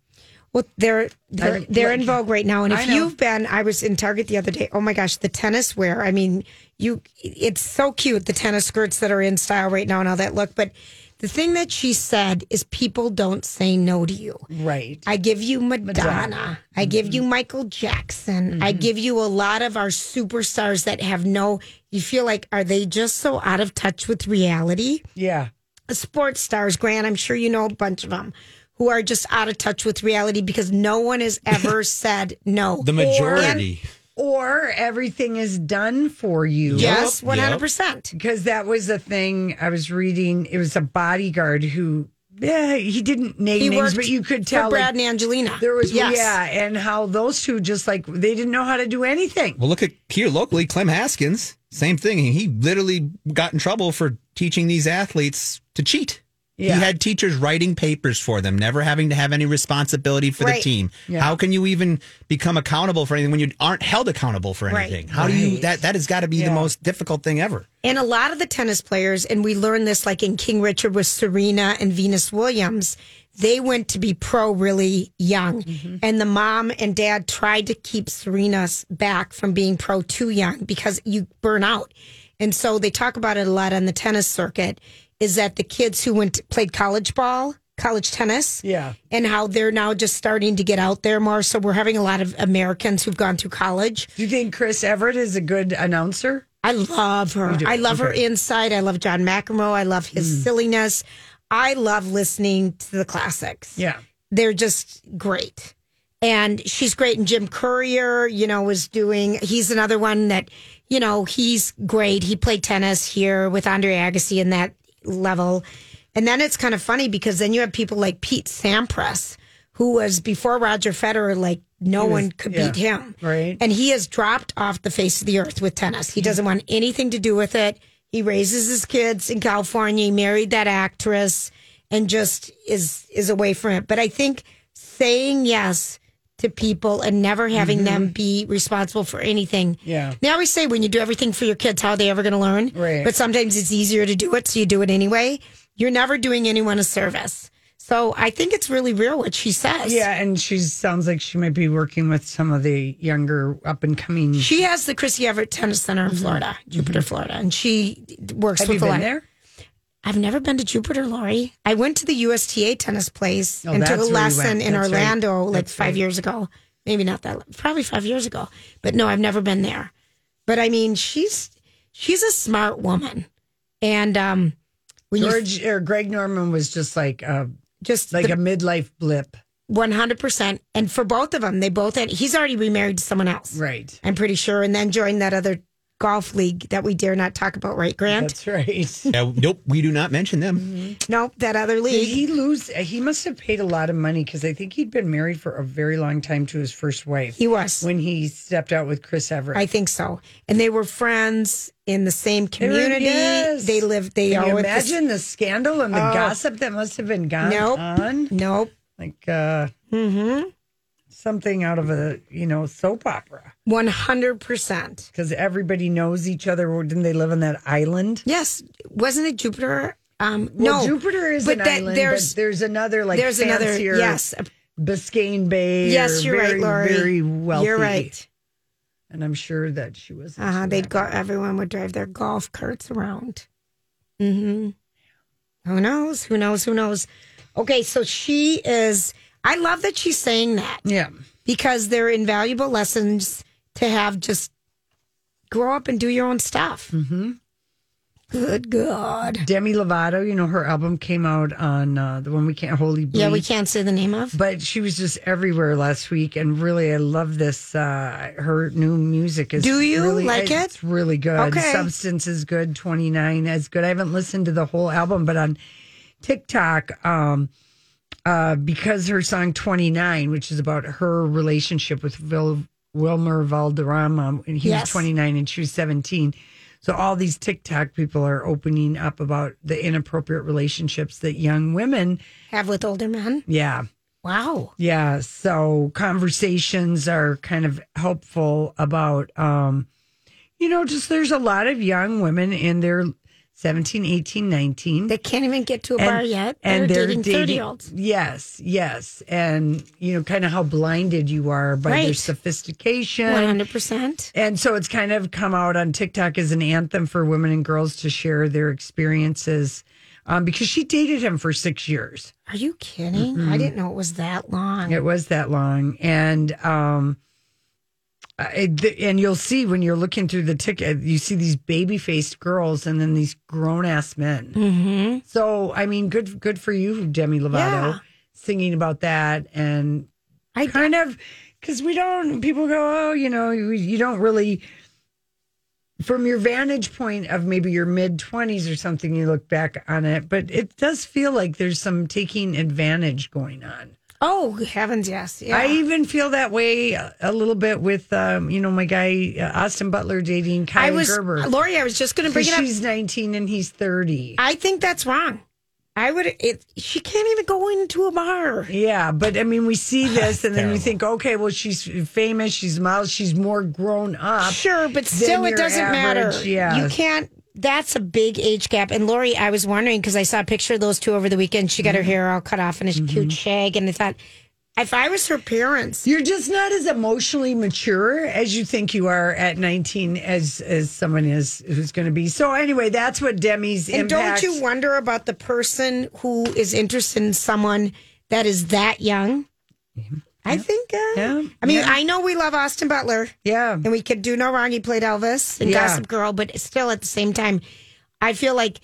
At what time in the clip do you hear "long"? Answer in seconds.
195.96-196.20, 314.52-314.92, 315.50-315.96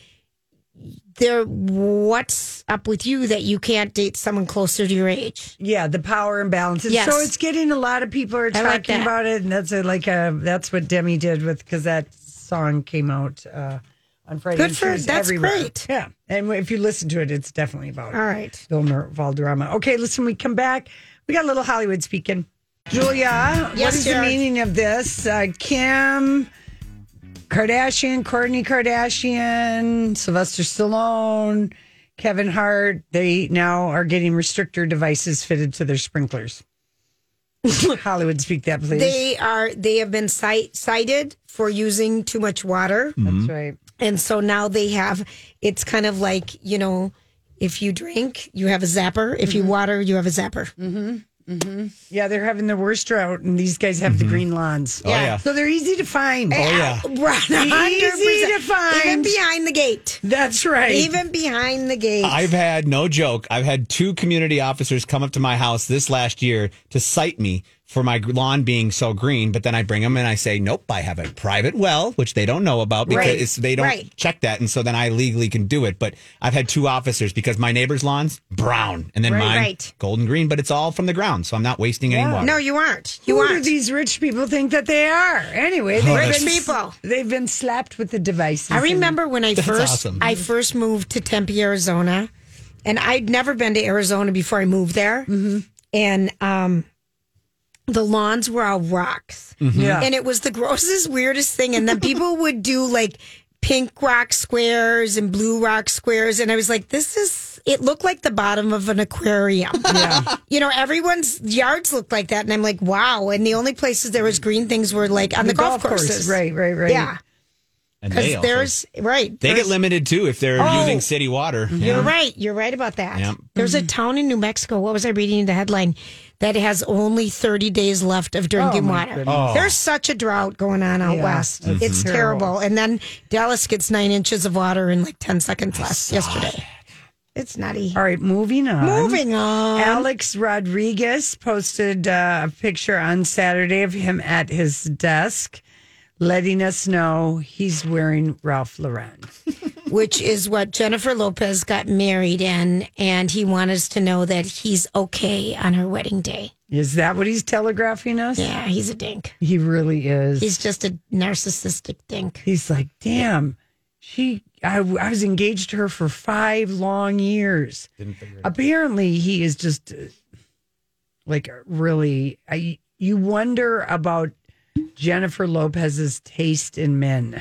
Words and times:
there. 1.19 1.45
What's 1.45 2.65
up 2.69 2.89
with 2.89 3.07
you 3.07 3.27
that 3.29 3.43
you 3.43 3.59
can't 3.59 3.95
date 3.95 4.17
someone 4.17 4.47
closer 4.47 4.87
to 4.87 4.93
your 4.95 5.09
age? 5.09 5.57
Yeah, 5.59 5.87
the 5.87 5.99
power 6.01 6.45
imbalances. 6.45 6.91
Yes. 6.91 7.09
So 7.11 7.21
it's 7.21 7.37
getting 7.37 7.71
a 7.71 7.77
lot 7.77 8.03
of 8.03 8.11
people 8.11 8.39
are 8.39 8.51
I 8.55 8.63
like 8.63 8.85
talking 8.85 9.03
about 9.03 9.27
it, 9.27 9.43
and 9.43 9.53
that's 9.53 9.73
a, 9.73 9.83
like 9.83 10.07
a 10.07 10.37
that's 10.43 10.73
what 10.73 10.89
Demi 10.89 11.17
did 11.19 11.43
with 11.43 11.65
because 11.65 11.85
that 11.85 12.13
song 12.15 12.83
came 12.83 13.11
out 13.11 13.45
uh, 13.47 13.79
on 14.27 14.39
Friday. 14.41 14.57
Good 14.59 14.77
for- 14.77 14.87
that's 14.99 15.09
everywhere. 15.09 15.51
great. 15.59 15.87
Yeah, 15.89 16.09
and 16.29 16.53
if 16.53 16.71
you 16.71 16.79
listen 16.79 17.09
to 17.11 17.21
it, 17.21 17.31
it's 17.31 17.53
definitely 17.53 17.91
about 17.91 18.15
All 18.15 18.21
right. 18.25 18.53
Vilmer 18.71 19.09
Valderrama. 19.11 19.71
Okay, 19.77 19.97
listen, 19.97 20.25
we 20.25 20.35
come 20.35 20.55
back. 20.55 20.89
We 21.27 21.35
got 21.35 21.45
a 21.45 21.47
little 21.47 21.63
Hollywood 21.63 22.03
speaking. 22.03 22.47
Julia, 22.89 23.69
what 23.71 23.79
Yes, 23.79 23.97
is 23.97 24.05
the 24.05 24.21
meaning 24.21 24.61
of 24.61 24.75
this? 24.75 25.27
Uh, 25.27 25.47
Kim 25.59 26.49
Kardashian, 27.49 28.23
Kourtney 28.25 28.65
Kardashian, 28.65 30.17
Sylvester 30.17 30.63
Stallone, 30.63 31.73
Kevin 32.19 32.49
Hart, 32.49 33.03
they 33.13 33.49
now 33.49 33.89
are 33.89 34.05
getting 34.05 34.33
restrictor 34.33 34.89
devices 34.89 35.43
fitted 35.45 35.73
to 35.75 35.85
their 35.85 35.97
sprinklers. 35.97 36.63
Hollywood, 37.67 38.41
speak 38.43 38.65
that, 38.65 38.81
please. 38.83 39.01
They 39.01 39.39
are. 39.39 39.73
They 39.75 39.97
have 39.99 40.11
been 40.11 40.29
cite, 40.29 40.77
cited 40.77 41.37
for 41.47 41.71
using 41.71 42.23
too 42.23 42.39
much 42.39 42.63
water, 42.65 43.15
That's 43.17 43.49
right. 43.49 43.79
and 43.99 44.21
so 44.21 44.41
now 44.41 44.69
they 44.69 44.89
have. 44.91 45.27
It's 45.63 45.83
kind 45.83 46.05
of 46.05 46.21
like 46.21 46.63
you 46.63 46.77
know, 46.77 47.13
if 47.65 47.81
you 47.81 47.93
drink, 47.93 48.51
you 48.53 48.67
have 48.67 48.83
a 48.83 48.87
zapper. 48.87 49.35
If 49.39 49.55
you 49.55 49.63
mm-hmm. 49.63 49.71
water, 49.71 50.01
you 50.01 50.17
have 50.17 50.27
a 50.27 50.31
zapper. 50.31 50.73
Mm-hmm. 50.75 51.17
Mm-hmm. 51.49 51.87
Yeah, 52.09 52.29
they're 52.29 52.45
having 52.45 52.67
the 52.69 52.77
worst 52.77 53.07
drought, 53.07 53.41
and 53.41 53.59
these 53.59 53.77
guys 53.77 54.01
have 54.01 54.19
the 54.19 54.25
green 54.25 54.53
lawns. 54.53 55.03
Oh, 55.05 55.11
yeah. 55.11 55.37
So 55.37 55.53
they're 55.53 55.69
easy 55.69 55.97
to 55.97 56.05
find. 56.05 56.55
Oh, 56.55 56.57
yeah. 56.57 57.01
Right, 57.25 57.51
Easy 57.51 58.53
to 58.53 58.61
find. 58.61 58.97
even 58.97 59.23
behind 59.23 59.67
the 59.67 59.73
gate. 59.73 60.21
That's 60.23 60.65
right. 60.65 60.95
Even 60.95 61.31
behind 61.31 61.91
the 61.91 61.97
gate. 61.97 62.25
I've 62.25 62.51
had 62.51 62.89
no 62.89 63.09
joke. 63.09 63.47
I've 63.51 63.65
had 63.65 63.89
two 63.89 64.15
community 64.15 64.61
officers 64.61 65.05
come 65.05 65.23
up 65.23 65.33
to 65.33 65.41
my 65.41 65.57
house 65.57 65.87
this 65.87 66.09
last 66.09 66.41
year 66.41 66.71
to 66.91 67.01
cite 67.01 67.39
me 67.39 67.65
for 67.87 68.03
my 68.03 68.17
lawn 68.19 68.63
being 68.63 68.91
so 68.91 69.13
green, 69.13 69.53
but 69.53 69.63
then 69.63 69.75
I 69.75 69.83
bring 69.83 70.01
them 70.03 70.17
and 70.17 70.27
I 70.27 70.37
say, 70.37 70.59
"Nope, 70.59 70.91
I 70.91 71.03
have 71.03 71.19
a 71.19 71.29
private 71.29 71.75
well," 71.75 72.13
which 72.13 72.33
they 72.35 72.47
don't 72.47 72.65
know 72.65 72.81
about 72.81 73.09
because 73.09 73.59
Right. 73.59 73.63
they 73.63 73.77
don't 73.77 73.87
Right. 73.87 74.11
check 74.17 74.41
that, 74.41 74.59
and 74.59 74.71
so 74.71 74.83
then 74.83 74.97
I 74.97 75.11
legally 75.11 75.49
can 75.51 75.67
do 75.67 75.85
it. 75.85 75.99
But 75.99 76.15
I've 76.41 76.55
had 76.55 76.67
two 76.69 76.89
officers 76.89 77.33
because 77.35 77.59
my 77.59 77.73
neighbor's 77.73 78.03
lawn's 78.03 78.41
brown, 78.51 79.11
and 79.15 79.23
then 79.25 79.33
Right, 79.35 79.39
mine 79.39 79.57
right. 79.59 79.93
golden 79.99 80.25
green, 80.27 80.49
but 80.49 80.59
it's 80.59 80.71
all 80.71 80.93
from 80.93 81.05
the 81.07 81.13
ground, 81.13 81.47
so 81.47 81.57
I'm 81.57 81.63
not 81.63 81.79
wasting 81.79 82.15
any 82.15 82.31
water. 82.33 82.47
no, 82.47 82.57
you 82.57 82.77
aren't. 82.77 83.21
You 83.27 83.37
Who 83.37 83.43
aren't. 83.43 83.65
these 83.65 83.93
rich 83.93 84.19
people 84.19 84.47
think 84.47 84.71
that 84.71 84.87
they 84.87 85.07
are? 85.07 85.45
Anyway, 85.53 86.01
they've 86.01 86.17
Rich 86.17 86.39
been, 86.39 86.49
people. 86.49 86.95
They've 87.03 87.29
been 87.29 87.47
slapped 87.49 87.99
with 87.99 88.11
the 88.11 88.19
devices. 88.19 88.71
I 88.71 88.81
remember 88.81 89.29
when 89.29 89.45
I 89.45 89.55
first 89.55 89.93
awesome. 89.93 90.19
I 90.23 90.35
first 90.37 90.75
moved 90.75 91.11
to 91.11 91.21
Tempe, 91.21 91.61
Arizona, 91.63 92.31
and 92.87 92.99
I'd 92.99 93.29
never 93.29 93.53
been 93.55 93.75
to 93.75 93.85
Arizona 93.85 94.33
before 94.33 94.61
I 94.61 94.65
moved 94.65 94.95
there. 94.95 95.23
Mm-hmm. 95.29 95.59
And 95.93 96.31
um, 96.41 96.85
the 97.87 98.05
lawns 98.05 98.49
were 98.51 98.65
all 98.65 98.81
rocks, 98.81 99.55
mm-hmm. 99.61 99.81
Yeah. 99.81 100.01
and 100.03 100.15
it 100.15 100.25
was 100.25 100.41
the 100.41 100.51
grossest, 100.51 101.11
weirdest 101.11 101.55
thing. 101.55 101.75
And 101.77 101.89
then 101.89 102.01
people 102.01 102.37
would 102.39 102.63
do 102.63 102.85
like 102.87 103.19
pink 103.61 104.01
rock 104.03 104.33
squares 104.33 105.17
and 105.17 105.31
blue 105.33 105.63
rock 105.63 105.89
squares, 105.89 106.41
and 106.41 106.51
I 106.51 106.57
was 106.57 106.69
like, 106.69 106.89
this 106.89 107.17
is. 107.17 107.51
It 107.67 107.81
looked 107.81 108.05
like 108.05 108.21
the 108.21 108.31
bottom 108.31 108.75
of 108.75 108.91
an 108.91 109.01
aquarium. 109.01 109.73
Yeah. 109.95 110.37
you 110.49 110.61
know, 110.61 110.71
everyone's 110.75 111.41
yards 111.41 111.95
looked 111.95 112.13
like 112.13 112.29
that, 112.29 112.45
and 112.45 112.53
I'm 112.53 112.61
like, 112.61 112.83
wow. 112.83 113.31
And 113.31 113.47
the 113.47 113.55
only 113.55 113.73
places 113.73 114.11
there 114.11 114.23
was 114.23 114.39
green 114.39 114.69
things 114.69 114.93
were 114.93 115.09
like 115.09 115.39
on 115.39 115.47
the, 115.47 115.55
golf, 115.55 115.81
course. 115.81 116.07
courses, 116.07 116.29
Right, 116.29 116.53
right, 116.55 116.75
right. 116.75 116.91
Yeah, 116.91 117.17
because 118.03 118.43
there's 118.43 118.87
right. 118.99 119.39
they 119.41 119.55
get 119.55 119.67
limited 119.67 120.07
too 120.07 120.27
if 120.27 120.41
they're 120.41 120.61
Oh. 120.61 120.81
using 120.81 121.01
city 121.01 121.27
water. 121.29 121.69
You're 121.71 122.03
Yeah. 122.03 122.07
right. 122.07 122.37
You're 122.37 122.55
right 122.55 122.75
about 122.75 122.97
that. 122.97 123.19
Yep. 123.19 123.37
There's 123.55 123.75
a 123.75 123.79
mm-hmm. 123.79 123.87
town 123.87 124.19
in 124.19 124.29
New 124.29 124.37
Mexico. 124.37 124.79
What 124.81 124.93
was 124.93 125.07
I 125.07 125.11
reading 125.11 125.41
in 125.41 125.47
the 125.47 125.55
headline? 125.55 125.95
That 126.41 126.57
has 126.57 126.83
only 126.83 127.29
30 127.31 127.71
days 127.71 128.03
left 128.03 128.35
of 128.35 128.49
drinking 128.49 128.85
my 128.85 129.07
water. 129.07 129.25
Oh. 129.27 129.55
There's 129.55 129.73
such 129.75 130.09
a 130.09 130.15
drought 130.15 130.57
going 130.57 130.83
on 130.83 131.01
out 131.01 131.17
Yeah, 131.17 131.23
west. 131.25 131.67
it's 131.67 131.83
It's 131.83 132.03
terrible. 132.03 132.41
terrible. 132.41 132.59
And 132.59 132.77
then 132.77 133.01
Dallas 133.31 133.67
gets 133.67 133.91
nine 133.91 134.11
inches 134.11 134.45
of 134.45 134.55
water 134.57 134.91
in 134.91 135.05
like 135.05 135.19
10 135.21 135.41
seconds 135.41 135.79
less 135.81 136.11
yesterday. 136.13 136.67
It's 137.37 137.57
nutty. 137.57 137.93
All 137.97 138.03
right, 138.03 138.21
moving 138.21 138.69
on. 138.69 138.85
Moving 138.85 139.35
on. 139.35 139.81
Alex 139.81 140.37
Rodriguez 140.37 141.35
posted 141.37 142.07
uh, 142.07 142.47
a 142.47 142.51
picture 142.61 142.97
on 142.99 143.25
Saturday 143.25 143.83
of 143.83 143.93
him 143.93 144.21
at 144.21 144.51
his 144.51 144.85
desk, 144.85 145.61
letting 146.21 146.63
us 146.63 146.87
know 146.87 147.39
he's 147.39 147.85
wearing 147.87 148.39
Ralph 148.43 148.79
Lauren. 148.79 149.19
which 149.95 150.21
is 150.21 150.49
what 150.49 150.73
Jennifer 150.73 151.15
Lopez 151.15 151.63
got 151.63 151.87
married 151.87 152.41
in. 152.41 152.85
And 152.99 153.31
he 153.31 153.45
wanted 153.45 153.75
us 153.75 153.89
to 153.91 154.01
know 154.01 154.25
that 154.25 154.45
he's 154.45 154.89
okay 154.93 155.55
on 155.55 155.75
her 155.75 155.87
wedding 155.87 156.21
day. 156.21 156.51
Is 156.69 156.95
that 156.95 157.15
what 157.15 157.29
he's 157.29 157.45
telegraphing 157.45 158.19
us? 158.19 158.37
Yeah, 158.37 158.65
he's 158.65 158.91
a 158.91 158.95
dink. 158.97 159.37
He 159.39 159.57
really 159.57 160.09
is. 160.09 160.41
He's 160.41 160.59
just 160.59 160.85
a 160.85 160.99
narcissistic 161.13 161.99
dink. 162.09 162.43
He's 162.45 162.69
like, 162.69 162.89
damn, 162.99 163.57
she. 164.01 164.43
I, 164.65 164.79
I 164.79 165.11
was 165.11 165.23
engaged 165.23 165.71
to 165.71 165.77
her 165.77 165.89
for 165.89 166.09
five 166.09 166.71
long 166.71 167.21
years. 167.21 167.89
Apparently, 168.43 169.19
he 169.19 169.45
is 169.45 169.55
just 169.55 169.93
uh, 169.93 170.07
like 171.25 171.49
really. 171.67 172.41
I 172.49 172.81
you 172.99 173.17
wonder 173.17 173.83
about 173.83 174.33
Jennifer 174.97 175.47
Lopez's 175.47 176.19
taste 176.21 176.79
in 176.79 176.99
men. 176.99 177.41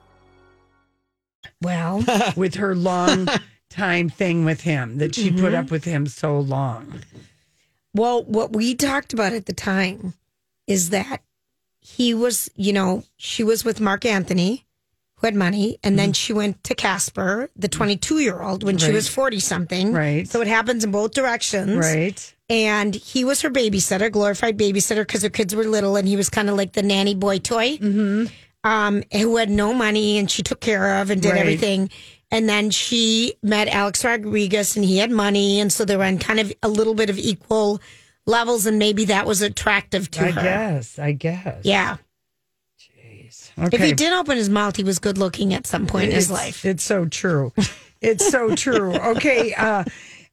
Well, 1.61 2.03
with 2.35 2.55
her 2.55 2.75
long 2.75 3.27
time 3.69 4.09
thing 4.09 4.45
with 4.45 4.61
him 4.61 4.97
that 4.97 5.15
she 5.15 5.31
put 5.31 5.39
mm-hmm. 5.39 5.55
up 5.55 5.71
with 5.71 5.85
him 5.85 6.05
so 6.07 6.39
long. 6.39 7.01
Well, 7.93 8.23
what 8.23 8.53
we 8.53 8.75
talked 8.75 9.13
about 9.13 9.33
at 9.33 9.45
the 9.45 9.53
time 9.53 10.13
is 10.67 10.91
that 10.91 11.21
he 11.79 12.13
was, 12.13 12.49
you 12.55 12.73
know, 12.73 13.03
she 13.17 13.43
was 13.43 13.65
with 13.65 13.81
Marc 13.81 14.05
Anthony, 14.05 14.65
who 15.15 15.27
had 15.27 15.35
money, 15.35 15.77
and 15.83 15.97
then 15.97 16.09
mm-hmm. 16.09 16.13
she 16.13 16.33
went 16.33 16.63
to 16.63 16.75
Casper, 16.75 17.49
the 17.55 17.67
mm-hmm. 17.67 17.77
22 17.77 18.19
year 18.19 18.41
old, 18.41 18.63
when 18.63 18.77
she 18.77 18.91
was 18.91 19.07
40 19.07 19.39
something. 19.39 19.93
Right. 19.93 20.27
So 20.27 20.41
it 20.41 20.47
happens 20.47 20.83
in 20.83 20.91
both 20.91 21.13
directions. 21.13 21.75
Right. 21.75 22.35
And 22.49 22.95
he 22.95 23.23
was 23.25 23.41
her 23.41 23.49
babysitter, 23.49 24.11
glorified 24.11 24.57
babysitter, 24.57 25.01
because 25.07 25.23
her 25.23 25.29
kids 25.29 25.55
were 25.55 25.63
little, 25.63 25.95
and 25.95 26.07
he 26.07 26.15
was 26.15 26.29
kind 26.29 26.49
of 26.49 26.55
like 26.55 26.73
the 26.73 26.83
nanny 26.83 27.15
boy 27.15 27.39
toy, 27.39 27.77
mm-hmm. 27.77 28.25
Um, 28.63 29.03
who 29.13 29.37
had 29.37 29.49
no 29.49 29.73
money, 29.73 30.17
and 30.17 30.29
she 30.29 30.43
took 30.43 30.59
care 30.61 31.01
of 31.01 31.09
and 31.09 31.21
did 31.21 31.31
Right. 31.31 31.39
everything. 31.39 31.89
And 32.33 32.47
then 32.47 32.69
she 32.71 33.33
met 33.43 33.67
Alex 33.67 34.05
Rodriguez, 34.05 34.75
and 34.75 34.85
he 34.85 34.97
had 34.97 35.11
money, 35.11 35.59
and 35.59 35.71
so 35.71 35.83
they 35.83 35.97
were 35.97 36.05
on 36.05 36.17
kind 36.17 36.39
of 36.39 36.53
a 36.63 36.69
little 36.69 36.93
bit 36.93 37.09
of 37.09 37.17
equal 37.19 37.81
levels, 38.25 38.65
and 38.65 38.79
maybe 38.79 39.05
that 39.05 39.25
was 39.25 39.41
attractive 39.41 40.09
to 40.11 40.21
I 40.27 40.31
her. 40.31 40.41
guess. 40.41 40.97
I 40.99 41.11
guess. 41.11 41.57
Yeah. 41.63 41.97
Okay. 43.59 43.77
If 43.77 43.83
he 43.83 43.93
did 43.93 44.13
open 44.13 44.37
his 44.37 44.49
mouth, 44.49 44.75
he 44.77 44.83
was 44.83 44.97
good 44.99 45.17
looking 45.17 45.53
at 45.53 45.67
some 45.67 45.85
point 45.87 46.05
in 46.05 46.11
his 46.15 46.31
life. 46.31 46.63
It's 46.65 46.83
so 46.83 47.05
true. 47.05 47.51
It's 48.01 48.27
so 48.29 48.55
true. 48.55 48.93
Okay. 49.11 49.53
Uh, 49.53 49.83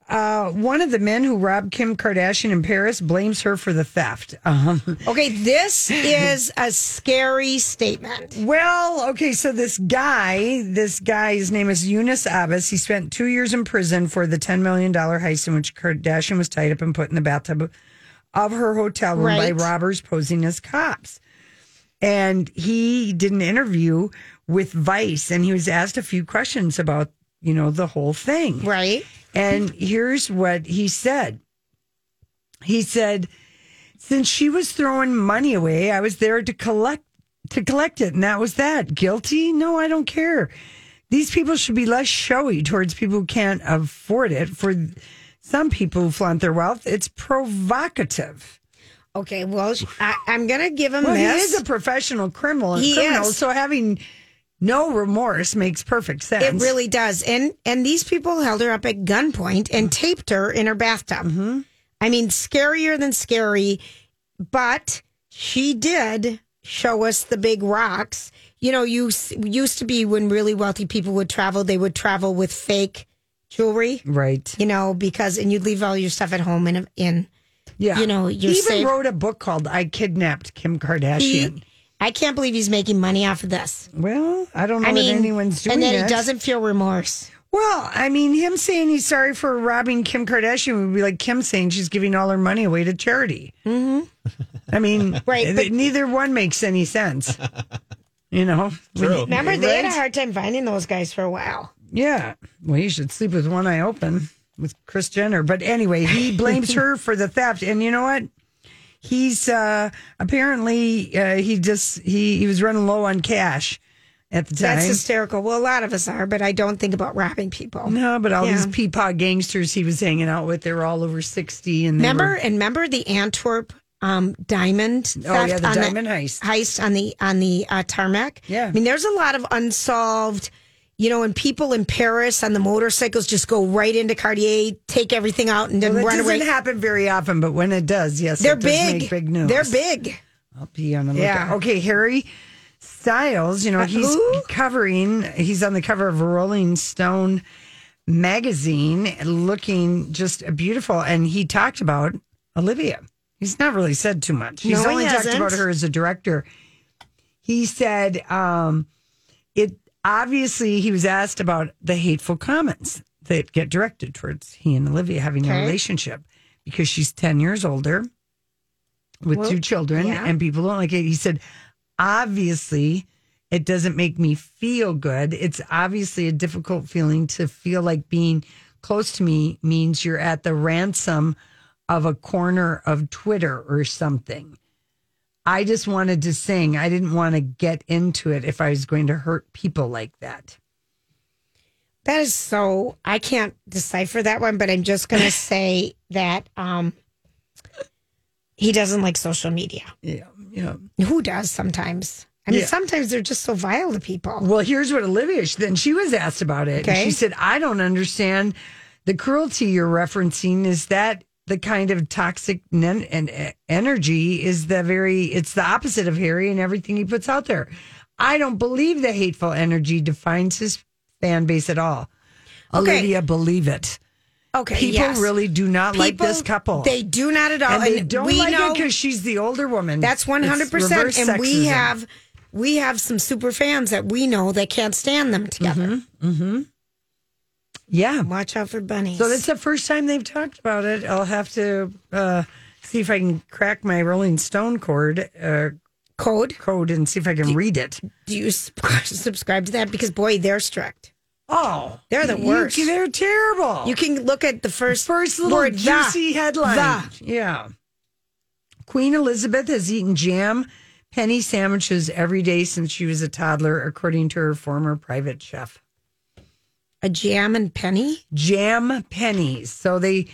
uh, 0.09 0.51
one 0.51 0.81
of 0.81 0.91
the 0.91 0.99
men 0.99 1.23
who 1.23 1.37
robbed 1.37 1.71
Kim 1.71 1.95
Kardashian 1.97 2.51
in 2.51 2.63
Paris 2.63 3.01
blames 3.01 3.43
her 3.43 3.57
for 3.59 3.73
the 3.75 3.85
theft. 3.85 4.35
Um, 4.45 4.81
Okay, 5.07 5.29
this 5.31 5.91
is 5.91 6.51
a 6.57 6.71
scary 6.73 7.59
statement. 7.59 8.35
well, 8.39 9.11
okay, 9.11 9.33
so 9.33 9.53
this 9.53 9.77
guy, 9.77 10.63
this 10.65 10.99
guy, 11.01 11.35
his 11.35 11.51
name 11.53 11.69
is 11.69 11.87
Yunice 11.87 12.27
Abbas. 12.27 12.71
He 12.71 12.79
spent 12.79 13.13
two 13.13 13.27
years 13.27 13.53
in 13.53 13.65
prison 13.65 14.09
for 14.09 14.27
the 14.27 14.39
$10 14.39 14.61
million 14.63 14.93
heist 14.95 15.47
in 15.47 15.55
which 15.55 15.75
Kardashian 15.75 16.39
was 16.39 16.49
tied 16.49 16.73
up 16.73 16.81
and 16.81 16.95
put 16.95 17.11
in 17.11 17.15
the 17.15 17.21
bathtub 17.21 17.71
of 18.35 18.53
her 18.53 18.75
hotel 18.75 19.15
room 19.17 19.27
Right. 19.27 19.55
by 19.57 19.63
robbers 19.63 20.01
posing 20.01 20.45
as 20.45 20.59
cops. 20.61 21.21
And 22.01 22.49
he 22.55 23.13
did 23.13 23.33
an 23.33 23.43
interview 23.43 24.09
with 24.47 24.73
Vice 24.73 25.31
and 25.31 25.45
he 25.45 25.53
was 25.53 25.67
asked 25.69 25.99
a 25.99 26.03
few 26.03 26.25
questions 26.25 26.79
about, 26.79 27.11
you 27.41 27.55
know, 27.55 27.71
the 27.71 27.87
whole 27.87 28.13
thing. 28.13 28.61
Right. 28.65 29.05
And 29.35 29.71
here's 29.71 30.31
what 30.31 30.67
he 30.67 30.89
said. 30.89 31.41
He 32.65 32.83
said, 32.83 33.29
since 33.99 34.29
she 34.29 34.49
was 34.49 34.73
throwing 34.73 35.15
money 35.17 35.55
away, 35.55 35.91
I 35.91 36.01
was 36.01 36.19
there 36.19 36.43
to 36.43 36.53
collect 36.53 37.05
to 37.51 37.65
collect 37.65 38.01
it, 38.01 38.13
and 38.13 38.23
that 38.23 38.41
was 38.41 38.55
that. 38.55 38.95
Guilty? 38.95 39.53
No, 39.53 39.79
I 39.79 39.89
don't 39.89 40.07
care. 40.07 40.51
these 41.11 41.31
people 41.31 41.57
should 41.57 41.75
be 41.75 41.87
less 41.87 42.07
showy 42.07 42.63
towards 42.63 42.93
people 42.93 43.21
who 43.21 43.25
can't 43.25 43.63
afford 43.65 44.33
it. 44.33 44.51
For 44.51 44.75
some 45.41 45.71
people 45.71 46.03
who 46.03 46.11
flaunt 46.11 46.43
their 46.43 46.53
wealth, 46.53 46.87
it's 46.87 47.09
provocative. 47.09 48.61
Okay, 49.17 49.45
well, 49.45 49.75
I, 49.99 50.15
am 50.27 50.47
going 50.47 50.61
to 50.61 50.71
give 50.71 50.93
him 50.93 51.05
well, 51.05 51.15
this. 51.15 51.49
He 51.49 51.55
is 51.55 51.61
a 51.61 51.65
professional 51.65 52.31
criminal, 52.31 52.77
he 52.77 52.95
criminal 52.95 53.29
is. 53.29 53.37
so 53.37 53.51
having 53.51 53.99
no 54.61 54.93
remorse 54.93 55.55
makes 55.55 55.83
perfect 55.83 56.23
sense. 56.23 56.45
It 56.45 56.55
really 56.65 56.89
does. 56.89 57.23
And 57.23 57.55
and 57.65 57.85
these 57.85 58.05
people 58.05 58.41
held 58.41 58.61
her 58.61 58.71
up 58.71 58.85
at 58.85 59.05
gunpoint 59.05 59.69
and 59.73 59.91
taped 59.91 60.31
her 60.31 60.51
in 60.51 60.67
her 60.67 60.75
bathtub. 60.75 61.27
Mm-hmm. 61.27 61.61
I 62.01 62.09
mean, 62.11 62.29
scarier 62.29 62.99
than 62.99 63.13
scary, 63.13 63.81
but 64.39 65.03
she 65.31 65.75
did 65.75 66.41
show 66.63 67.05
us 67.05 67.25
the 67.25 67.37
big 67.37 67.63
rocks. 67.63 68.31
You 68.61 68.73
know, 68.73 68.83
you 68.83 69.11
used 69.45 69.79
to 69.79 69.85
be 69.85 70.05
when 70.05 70.29
really 70.29 70.55
wealthy 70.55 70.87
people 70.87 71.15
would 71.15 71.31
travel, 71.31 71.65
they 71.65 71.79
would 71.79 71.95
travel 71.95 72.35
with 72.35 72.53
fake 72.53 73.07
jewelry, 73.51 74.03
right? 74.05 74.55
You 74.59 74.67
know, 74.67 74.95
because 74.95 75.39
and 75.39 75.53
you'd 75.53 75.65
leave 75.65 75.83
all 75.83 75.97
your 75.97 76.11
stuff 76.11 76.33
at 76.33 76.41
home 76.41 76.67
in 76.67 76.89
in 76.97 77.29
yeah. 77.79 77.99
You 77.99 78.07
know, 78.07 78.27
he 78.27 78.37
even 78.37 78.55
safe. 78.63 78.87
wrote 78.87 79.07
a 79.07 79.13
book 79.13 79.39
called 79.39 79.67
"I 79.67 79.85
Kidnapped 79.85 80.55
Kim 80.55 80.79
Kardashian." 80.79 81.21
He, 81.21 81.65
I 82.01 82.11
can't 82.11 82.35
believe 82.35 82.55
he's 82.55 82.71
making 82.71 83.01
money 83.01 83.27
off 83.27 83.43
of 83.43 83.51
this. 83.51 83.89
Well, 83.93 84.47
I 84.55 84.67
don't 84.67 84.83
know 84.83 84.89
I 84.89 84.93
mean, 84.93 85.17
anyone's 85.17 85.63
doing 85.63 85.75
and 85.75 85.83
then 85.83 85.95
it. 85.95 86.03
he 86.03 86.09
doesn't 86.09 86.39
feel 86.41 86.61
remorse. 86.61 87.31
Well, 87.51 87.91
I 87.95 88.09
mean, 88.09 88.35
him 88.35 88.57
saying 88.57 88.89
he's 88.91 89.07
sorry 89.07 89.35
for 89.35 89.59
robbing 89.59 90.05
Kim 90.05 90.27
Kardashian 90.27 90.87
would 90.87 90.95
be 90.95 91.03
like 91.03 91.19
Kim 91.19 91.43
saying 91.43 91.71
she's 91.71 91.89
giving 91.89 92.15
all 92.15 92.29
her 92.29 92.37
money 92.37 92.65
away 92.65 92.85
to 92.85 92.95
charity. 92.95 93.55
Mm-hmm. 93.65 94.05
I 94.71 94.79
mean, 94.79 95.23
right? 95.27 95.57
But 95.57 95.73
neither 95.73 96.07
one 96.07 96.35
makes 96.35 96.63
any 96.63 96.85
sense. 96.85 97.39
You 98.31 98.45
know, 98.45 98.71
True. 98.95 99.23
Remember, 99.23 99.57
they 99.57 99.77
had 99.77 99.87
a 99.87 99.91
hard 99.91 100.13
time 100.13 100.35
finding 100.35 100.67
those 100.67 100.85
guys 100.85 101.15
for 101.15 101.23
a 101.23 101.31
while. 101.31 101.73
Yeah. 101.91 102.35
Well, 102.65 102.79
you 102.79 102.91
should 102.91 103.11
sleep 103.11 103.31
with 103.31 103.47
one 103.49 103.67
eye 103.67 103.81
open 103.81 104.29
with 104.59 104.75
Kris 104.85 105.09
Jenner. 105.09 105.43
But 105.43 105.63
anyway, 105.63 106.05
he 106.05 106.37
blames 106.37 106.73
her 106.75 106.97
for 106.97 107.17
the 107.17 107.29
theft. 107.29 107.63
And 107.63 107.83
you 107.83 107.91
know 107.91 108.03
what? 108.03 108.25
He's 109.01 109.49
uh, 109.49 109.91
apparently 110.19 111.17
uh, 111.17 111.37
he 111.37 111.59
just 111.59 112.01
he, 112.01 112.39
he 112.39 112.47
was 112.47 112.63
running 112.63 112.87
low 112.87 113.05
on 113.05 113.21
cash 113.21 113.81
at 114.31 114.47
the 114.47 114.55
time. 114.55 114.77
That's 114.77 114.87
hysterical. 114.87 115.41
Well, 115.43 115.59
a 115.59 115.63
lot 115.63 115.83
of 115.85 115.93
us 115.93 116.09
are, 116.09 116.27
but 116.27 116.43
I 116.43 116.53
don't 116.53 116.79
think 116.79 116.95
about 116.95 117.15
robbing 117.17 117.51
people. 117.51 117.91
No, 117.91 118.19
but 118.19 118.33
all 118.33 118.45
Yeah. 118.45 118.53
these 118.53 118.67
peepaw 118.67 119.17
gangsters 119.17 119.73
he 119.73 119.85
was 119.85 120.01
hanging 120.01 120.29
out 120.29 120.47
with, 120.47 120.63
they 120.63 120.73
were 120.73 120.85
all 120.85 121.03
over 121.05 121.23
sixty. 121.23 121.87
And 121.87 121.99
Remember 121.99 122.25
were- 122.25 122.35
and 122.37 122.55
remember 122.55 122.89
the 122.89 123.07
Antwerp 123.07 123.73
um, 124.03 124.35
diamond. 124.47 125.15
Oh, 125.27 125.45
yeah, 125.47 125.59
the 125.59 125.67
on 125.69 125.75
diamond 125.77 126.09
heist. 126.09 126.41
heist 126.41 126.83
on 126.83 126.93
the 126.93 127.15
on 127.21 127.41
the 127.41 127.67
uh, 127.69 127.83
tarmac. 127.87 128.43
Yeah. 128.49 128.67
I 128.67 128.73
mean, 128.73 128.85
there's 128.85 129.05
a 129.05 129.13
lot 129.13 129.35
of 129.35 129.47
unsolved. 129.51 130.51
You 131.01 131.11
know, 131.11 131.23
and 131.23 131.35
people 131.35 131.73
in 131.73 131.85
Paris 131.85 132.43
on 132.43 132.53
the 132.55 132.59
motorcycles 132.59 133.27
just 133.27 133.47
go 133.47 133.65
right 133.65 133.95
into 133.95 134.17
Cartier, 134.17 134.73
take 134.89 135.13
everything 135.13 135.49
out, 135.49 135.71
and 135.71 135.81
then 135.81 135.95
well, 135.95 136.05
run 136.05 136.17
doesn't 136.19 136.35
away. 136.37 136.45
happen 136.45 136.81
very 136.81 137.09
often, 137.09 137.39
but 137.41 137.53
when 137.53 137.71
it 137.71 137.87
does, 137.87 138.21
yes, 138.21 138.41
They're 138.41 138.55
it 138.55 138.61
does 138.61 138.93
big. 138.93 139.09
big 139.11 139.29
news. 139.29 139.49
They're 139.49 139.65
big. 139.65 140.19
I'll 140.59 140.67
be 140.73 140.97
on 140.97 141.07
the 141.07 141.13
lookout. 141.13 141.23
Yeah. 141.25 141.55
Okay, 141.55 141.79
Harry 141.79 142.27
Styles, 142.81 143.65
you 143.65 143.71
know, 143.71 143.81
Uh, 143.83 143.87
he's 143.87 144.13
who? 144.13 144.43
covering, 144.49 145.23
he's 145.35 145.63
on 145.63 145.73
the 145.73 145.83
cover 145.83 146.09
of 146.09 146.21
Rolling 146.21 146.75
Stone 146.75 147.43
magazine 148.09 149.15
looking 149.25 150.13
just 150.13 150.43
beautiful. 150.57 151.01
And 151.01 151.27
he 151.29 151.45
talked 151.45 151.81
about 151.81 152.15
Olivia. 152.57 153.01
He's 153.39 153.59
not 153.61 153.75
really 153.75 153.95
said 153.95 154.21
too 154.23 154.33
much. 154.33 154.63
He's 154.63 154.73
No, 154.73 154.81
he 154.83 154.87
only 154.89 155.05
talked 155.05 155.17
hasn't. 155.19 155.37
about 155.37 155.53
her 155.53 155.69
as 155.69 155.85
a 155.85 155.89
director. 155.89 156.45
He 157.41 157.67
said, 157.67 158.29
um, 158.31 158.87
it 159.55 159.77
obviously, 160.09 160.81
he 160.81 160.91
was 160.91 161.05
asked 161.05 161.39
about 161.39 161.71
the 161.83 161.97
hateful 161.97 162.37
comments 162.37 163.03
that 163.23 163.53
get 163.53 163.69
directed 163.69 164.15
towards 164.15 164.55
he 164.55 164.75
and 164.75 164.89
Olivia 164.89 165.21
having 165.21 165.49
a 165.49 165.61
relationship 165.61 166.23
because 166.65 166.89
she's 166.89 167.13
10 167.13 167.41
years 167.41 167.65
older 167.65 168.05
with 169.23 169.39
Well, 169.39 169.51
two 169.51 169.61
children 169.61 170.07
yeah. 170.07 170.25
and 170.25 170.41
people 170.41 170.63
don't 170.63 170.79
like 170.79 170.93
it. 170.93 171.03
He 171.03 171.15
said, 171.15 171.41
obviously, 171.99 173.07
it 173.51 173.67
doesn't 173.67 173.97
make 173.97 174.19
me 174.19 174.35
feel 174.35 174.95
good. 174.95 175.35
It's 175.35 175.61
obviously 175.71 176.27
a 176.27 176.33
difficult 176.33 176.89
feeling 176.89 177.27
to 177.29 177.47
feel 177.47 177.83
like 177.83 178.09
being 178.09 178.45
close 178.81 179.13
to 179.13 179.23
me 179.23 179.59
means 179.63 180.05
you're 180.05 180.19
at 180.19 180.43
the 180.43 180.55
ransom 180.55 181.37
of 181.89 182.07
a 182.07 182.15
corner 182.15 182.83
of 182.87 183.11
Twitter 183.11 183.61
or 183.61 183.85
something. 183.85 184.57
I 185.49 185.65
just 185.65 185.89
wanted 185.89 186.21
to 186.23 186.35
sing. 186.35 186.77
I 186.77 186.91
didn't 186.91 187.15
want 187.15 187.35
to 187.35 187.41
get 187.41 187.83
into 187.89 188.33
it 188.33 188.45
if 188.45 188.61
I 188.61 188.69
was 188.69 188.85
going 188.85 189.07
to 189.07 189.15
hurt 189.15 189.51
people 189.55 189.89
like 189.89 190.13
that. 190.21 190.59
That 192.05 192.21
is 192.21 192.35
so. 192.35 192.99
I 193.05 193.19
can't 193.19 193.55
decipher 193.69 194.23
that 194.23 194.41
one, 194.43 194.59
but 194.59 194.69
I'm 194.69 194.83
just 194.83 195.09
going 195.09 195.23
to 195.31 195.31
say 195.33 195.95
that 196.11 196.49
um, 196.59 196.93
he 198.57 198.73
doesn't 198.73 199.01
like 199.03 199.17
social 199.17 199.51
media. 199.51 199.85
Yeah, 200.03 200.27
yeah. 200.51 200.75
Who 201.07 201.23
does 201.23 201.51
sometimes? 201.51 202.27
I 202.47 202.51
mean, 202.51 202.61
Yeah. 202.61 202.67
sometimes 202.67 203.11
they're 203.11 203.21
just 203.23 203.43
so 203.43 203.55
vile 203.55 203.93
to 203.93 204.01
people. 204.01 204.39
Well, 204.43 204.61
here's 204.61 204.93
what 204.93 205.03
Olivia 205.03 205.45
then 205.59 205.77
she 205.77 205.93
was 205.95 206.13
asked 206.13 206.43
about 206.43 206.69
it. 206.69 206.81
and 206.87 206.89
Okay. 206.89 207.05
She 207.05 207.11
said, 207.11 207.33
"I 207.39 207.59
don't 207.59 207.81
understand 207.81 208.55
the 209.07 209.15
cruelty 209.15 209.67
you're 209.67 209.89
referencing. 209.89 210.67
Is 210.67 210.87
that 210.87 211.25
the 211.49 211.59
kind 211.59 211.91
of 211.91 212.09
toxic 212.09 212.63
nen- 212.71 213.03
and 213.05 213.55
energy? 213.69 214.45
Is 214.45 214.67
the 214.67 214.83
very 214.83 215.25
it's 215.27 215.55
the 215.55 215.65
opposite 215.65 216.07
of 216.09 216.17
Harry 216.17 216.51
and 216.51 216.61
everything 216.61 216.97
he 216.97 217.05
puts 217.05 217.29
out 217.29 217.47
there. 217.47 217.69
I 218.19 218.39
don't 218.39 218.57
believe 218.57 219.03
the 219.03 219.13
hateful 219.13 219.53
energy 219.53 220.01
defines 220.01 220.59
his 220.59 220.85
fan 221.21 221.47
base 221.47 221.71
at 221.71 221.79
all. 221.79 222.09
Okay. 222.75 222.93
Olivia, 222.99 223.23
believe 223.23 223.69
it. 223.69 223.99
Okay, 224.55 224.77
People 224.77 225.01
yes. 225.01 225.21
really 225.21 225.47
do 225.47 225.69
not 225.69 225.97
like 225.97 226.17
this 226.17 226.43
couple. 226.43 226.83
They 226.83 227.03
do 227.03 227.31
not 227.31 227.53
at 227.53 227.63
all. 227.63 227.73
and 227.73 227.83
they 227.83 228.01
don't 228.01 228.27
we 228.27 228.39
like 228.39 228.51
know 228.51 228.71
it 228.71 228.75
because 228.75 228.95
she's 228.95 229.23
the 229.23 229.39
older 229.39 229.69
woman. 229.69 230.01
that's 230.01 230.27
one 230.27 230.43
hundred 230.43 230.71
percent. 230.71 231.19
And 231.19 231.39
we 231.39 231.67
have 231.67 232.07
we 232.51 232.77
have 232.77 233.01
some 233.01 233.19
super 233.19 233.53
fans 233.53 233.91
that 233.91 234.07
we 234.07 234.27
know 234.27 234.53
that 234.53 234.71
can't 234.71 234.95
stand 234.95 235.35
them 235.35 235.47
together. 235.47 236.03
Mm-hmm. 236.23 236.63
Yeah. 237.89 238.23
Watch 238.23 238.57
out 238.57 238.69
for 238.71 238.81
bunnies. 238.81 239.19
So 239.19 239.29
that's 239.29 239.47
the 239.47 239.57
first 239.57 239.87
time 239.87 240.07
they've 240.07 240.23
talked 240.25 240.59
about 240.59 240.85
it. 240.85 241.05
I'll 241.05 241.25
have 241.25 241.49
to 241.55 241.93
uh, 242.13 242.43
see 242.83 243.01
if 243.01 243.11
I 243.11 243.19
can 243.19 243.41
crack 243.51 243.85
my 243.85 244.03
Rolling 244.03 244.39
Stone 244.39 244.79
cord 244.81 245.31
uh, 245.41 245.71
code 246.19 246.59
code 246.59 246.91
and 246.91 247.09
see 247.09 247.21
if 247.21 247.27
I 247.27 247.35
can 247.35 247.55
read 247.55 247.77
it. 247.77 248.01
do 248.27 248.37
you 248.37 248.51
sub- 248.51 248.75
subscribe 249.05 249.67
to 249.67 249.73
that? 249.73 249.91
Because 249.91 250.11
boy, 250.11 250.39
they're 250.39 250.61
strict. 250.61 251.13
Oh, 251.49 251.99
They're 252.11 252.27
the 252.27 252.39
you- 252.39 252.47
worst. 252.47 252.77
they're 252.77 253.09
terrible. 253.09 253.85
You 253.87 253.95
can 253.95 254.27
look 254.27 254.45
at 254.45 254.63
the 254.63 254.69
first 254.69 255.07
first 255.07 255.39
little 255.39 255.57
word, 255.57 255.75
the, 255.75 255.79
juicy 255.79 256.33
headline. 256.35 256.77
the. 256.77 257.25
Yeah. 257.25 257.69
Queen 258.87 259.15
Elizabeth 259.15 259.69
has 259.69 259.91
eaten 259.93 260.15
jam 260.15 260.67
penny 261.11 261.41
sandwiches 261.41 262.11
every 262.11 262.43
day 262.43 262.65
since 262.65 262.91
she 262.91 263.07
was 263.07 263.23
a 263.23 263.29
toddler, 263.29 263.83
according 263.83 264.29
to 264.31 264.41
her 264.41 264.55
former 264.55 264.95
private 264.97 265.43
chef. 265.43 265.83
A 267.03 267.09
jam 267.09 267.55
and 267.55 267.73
penny. 267.73 268.19
jam 268.35 269.05
pennies. 269.11 269.71
So 269.71 269.99
they 269.99 270.27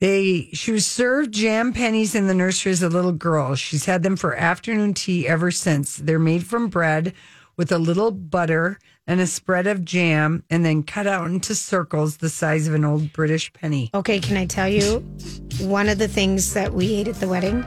they 0.00 0.50
she 0.52 0.72
was 0.72 0.84
served 0.84 1.32
jam 1.32 1.72
pennies 1.72 2.14
in 2.14 2.26
the 2.26 2.34
nursery 2.34 2.72
as 2.72 2.82
a 2.82 2.88
little 2.88 3.12
girl. 3.12 3.54
She's 3.54 3.86
had 3.86 4.02
them 4.02 4.16
for 4.16 4.34
afternoon 4.34 4.94
tea 4.94 5.26
ever 5.26 5.50
since. 5.50 5.96
They're 5.96 6.18
made 6.18 6.44
from 6.44 6.68
bread 6.68 7.14
with 7.56 7.72
a 7.72 7.78
little 7.78 8.10
butter 8.10 8.78
and 9.06 9.20
a 9.20 9.26
spread 9.26 9.66
of 9.66 9.84
jam 9.84 10.42
and 10.50 10.64
then 10.64 10.82
cut 10.82 11.06
out 11.06 11.28
into 11.28 11.54
circles 11.54 12.18
the 12.18 12.28
size 12.28 12.68
of 12.68 12.74
an 12.74 12.84
old 12.84 13.12
British 13.12 13.52
penny. 13.52 13.90
Okay, 13.94 14.20
can 14.20 14.36
I 14.36 14.46
tell 14.46 14.68
you 14.68 14.98
one 15.60 15.88
of 15.88 15.98
the 15.98 16.08
things 16.08 16.54
that 16.54 16.72
we 16.72 16.94
ate 16.94 17.08
at 17.08 17.16
the 17.16 17.28
wedding 17.28 17.64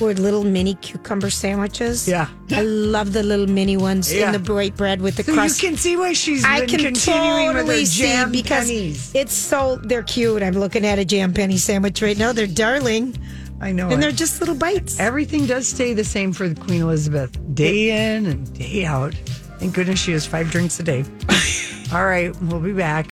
were 0.00 0.14
little 0.14 0.44
mini 0.44 0.74
cucumber 0.76 1.30
sandwiches. 1.30 2.06
Yeah. 2.08 2.28
I 2.50 2.62
love 2.62 3.12
the 3.12 3.22
little 3.22 3.46
mini 3.46 3.76
ones 3.76 4.12
Yeah. 4.12 4.32
in 4.32 4.42
the 4.42 4.52
white 4.52 4.76
bread 4.76 5.00
with 5.00 5.16
the 5.16 5.22
So 5.24 5.32
crust. 5.34 5.62
you 5.62 5.68
can 5.68 5.78
see 5.78 5.96
why 5.96 6.12
she's 6.12 6.44
I 6.44 6.60
been 6.60 6.68
can 6.68 6.78
continuing 6.84 7.46
with 7.48 7.56
her 7.56 7.62
totally 7.62 7.84
see 7.84 8.24
because 8.30 8.66
pennies. 8.66 9.10
it's 9.14 9.34
so 9.34 9.76
they're 9.76 10.02
cute. 10.02 10.42
I'm 10.42 10.54
looking 10.54 10.84
at 10.84 10.98
a 10.98 11.04
jam 11.04 11.32
penny 11.32 11.56
sandwich 11.56 12.00
right 12.02 12.16
now. 12.18 12.32
They're 12.32 12.46
darling, 12.46 13.16
I 13.60 13.72
know. 13.72 13.84
and 13.84 13.94
it. 13.94 14.00
they're 14.00 14.12
just 14.12 14.40
little 14.40 14.54
bites. 14.56 14.98
Everything 15.00 15.46
does 15.46 15.68
stay 15.68 15.94
the 15.94 16.04
same 16.04 16.32
for 16.32 16.48
the 16.48 16.60
Queen 16.60 16.82
Elizabeth, 16.82 17.30
day 17.54 18.14
in 18.16 18.26
and 18.26 18.52
day 18.58 18.84
out. 18.84 19.14
Thank 19.58 19.74
goodness 19.74 20.00
she 20.00 20.12
has 20.12 20.26
five 20.26 20.50
drinks 20.50 20.78
a 20.80 20.82
day. 20.82 21.04
All 21.92 22.04
right, 22.06 22.34
we'll 22.42 22.60
be 22.60 22.72
back. 22.72 23.02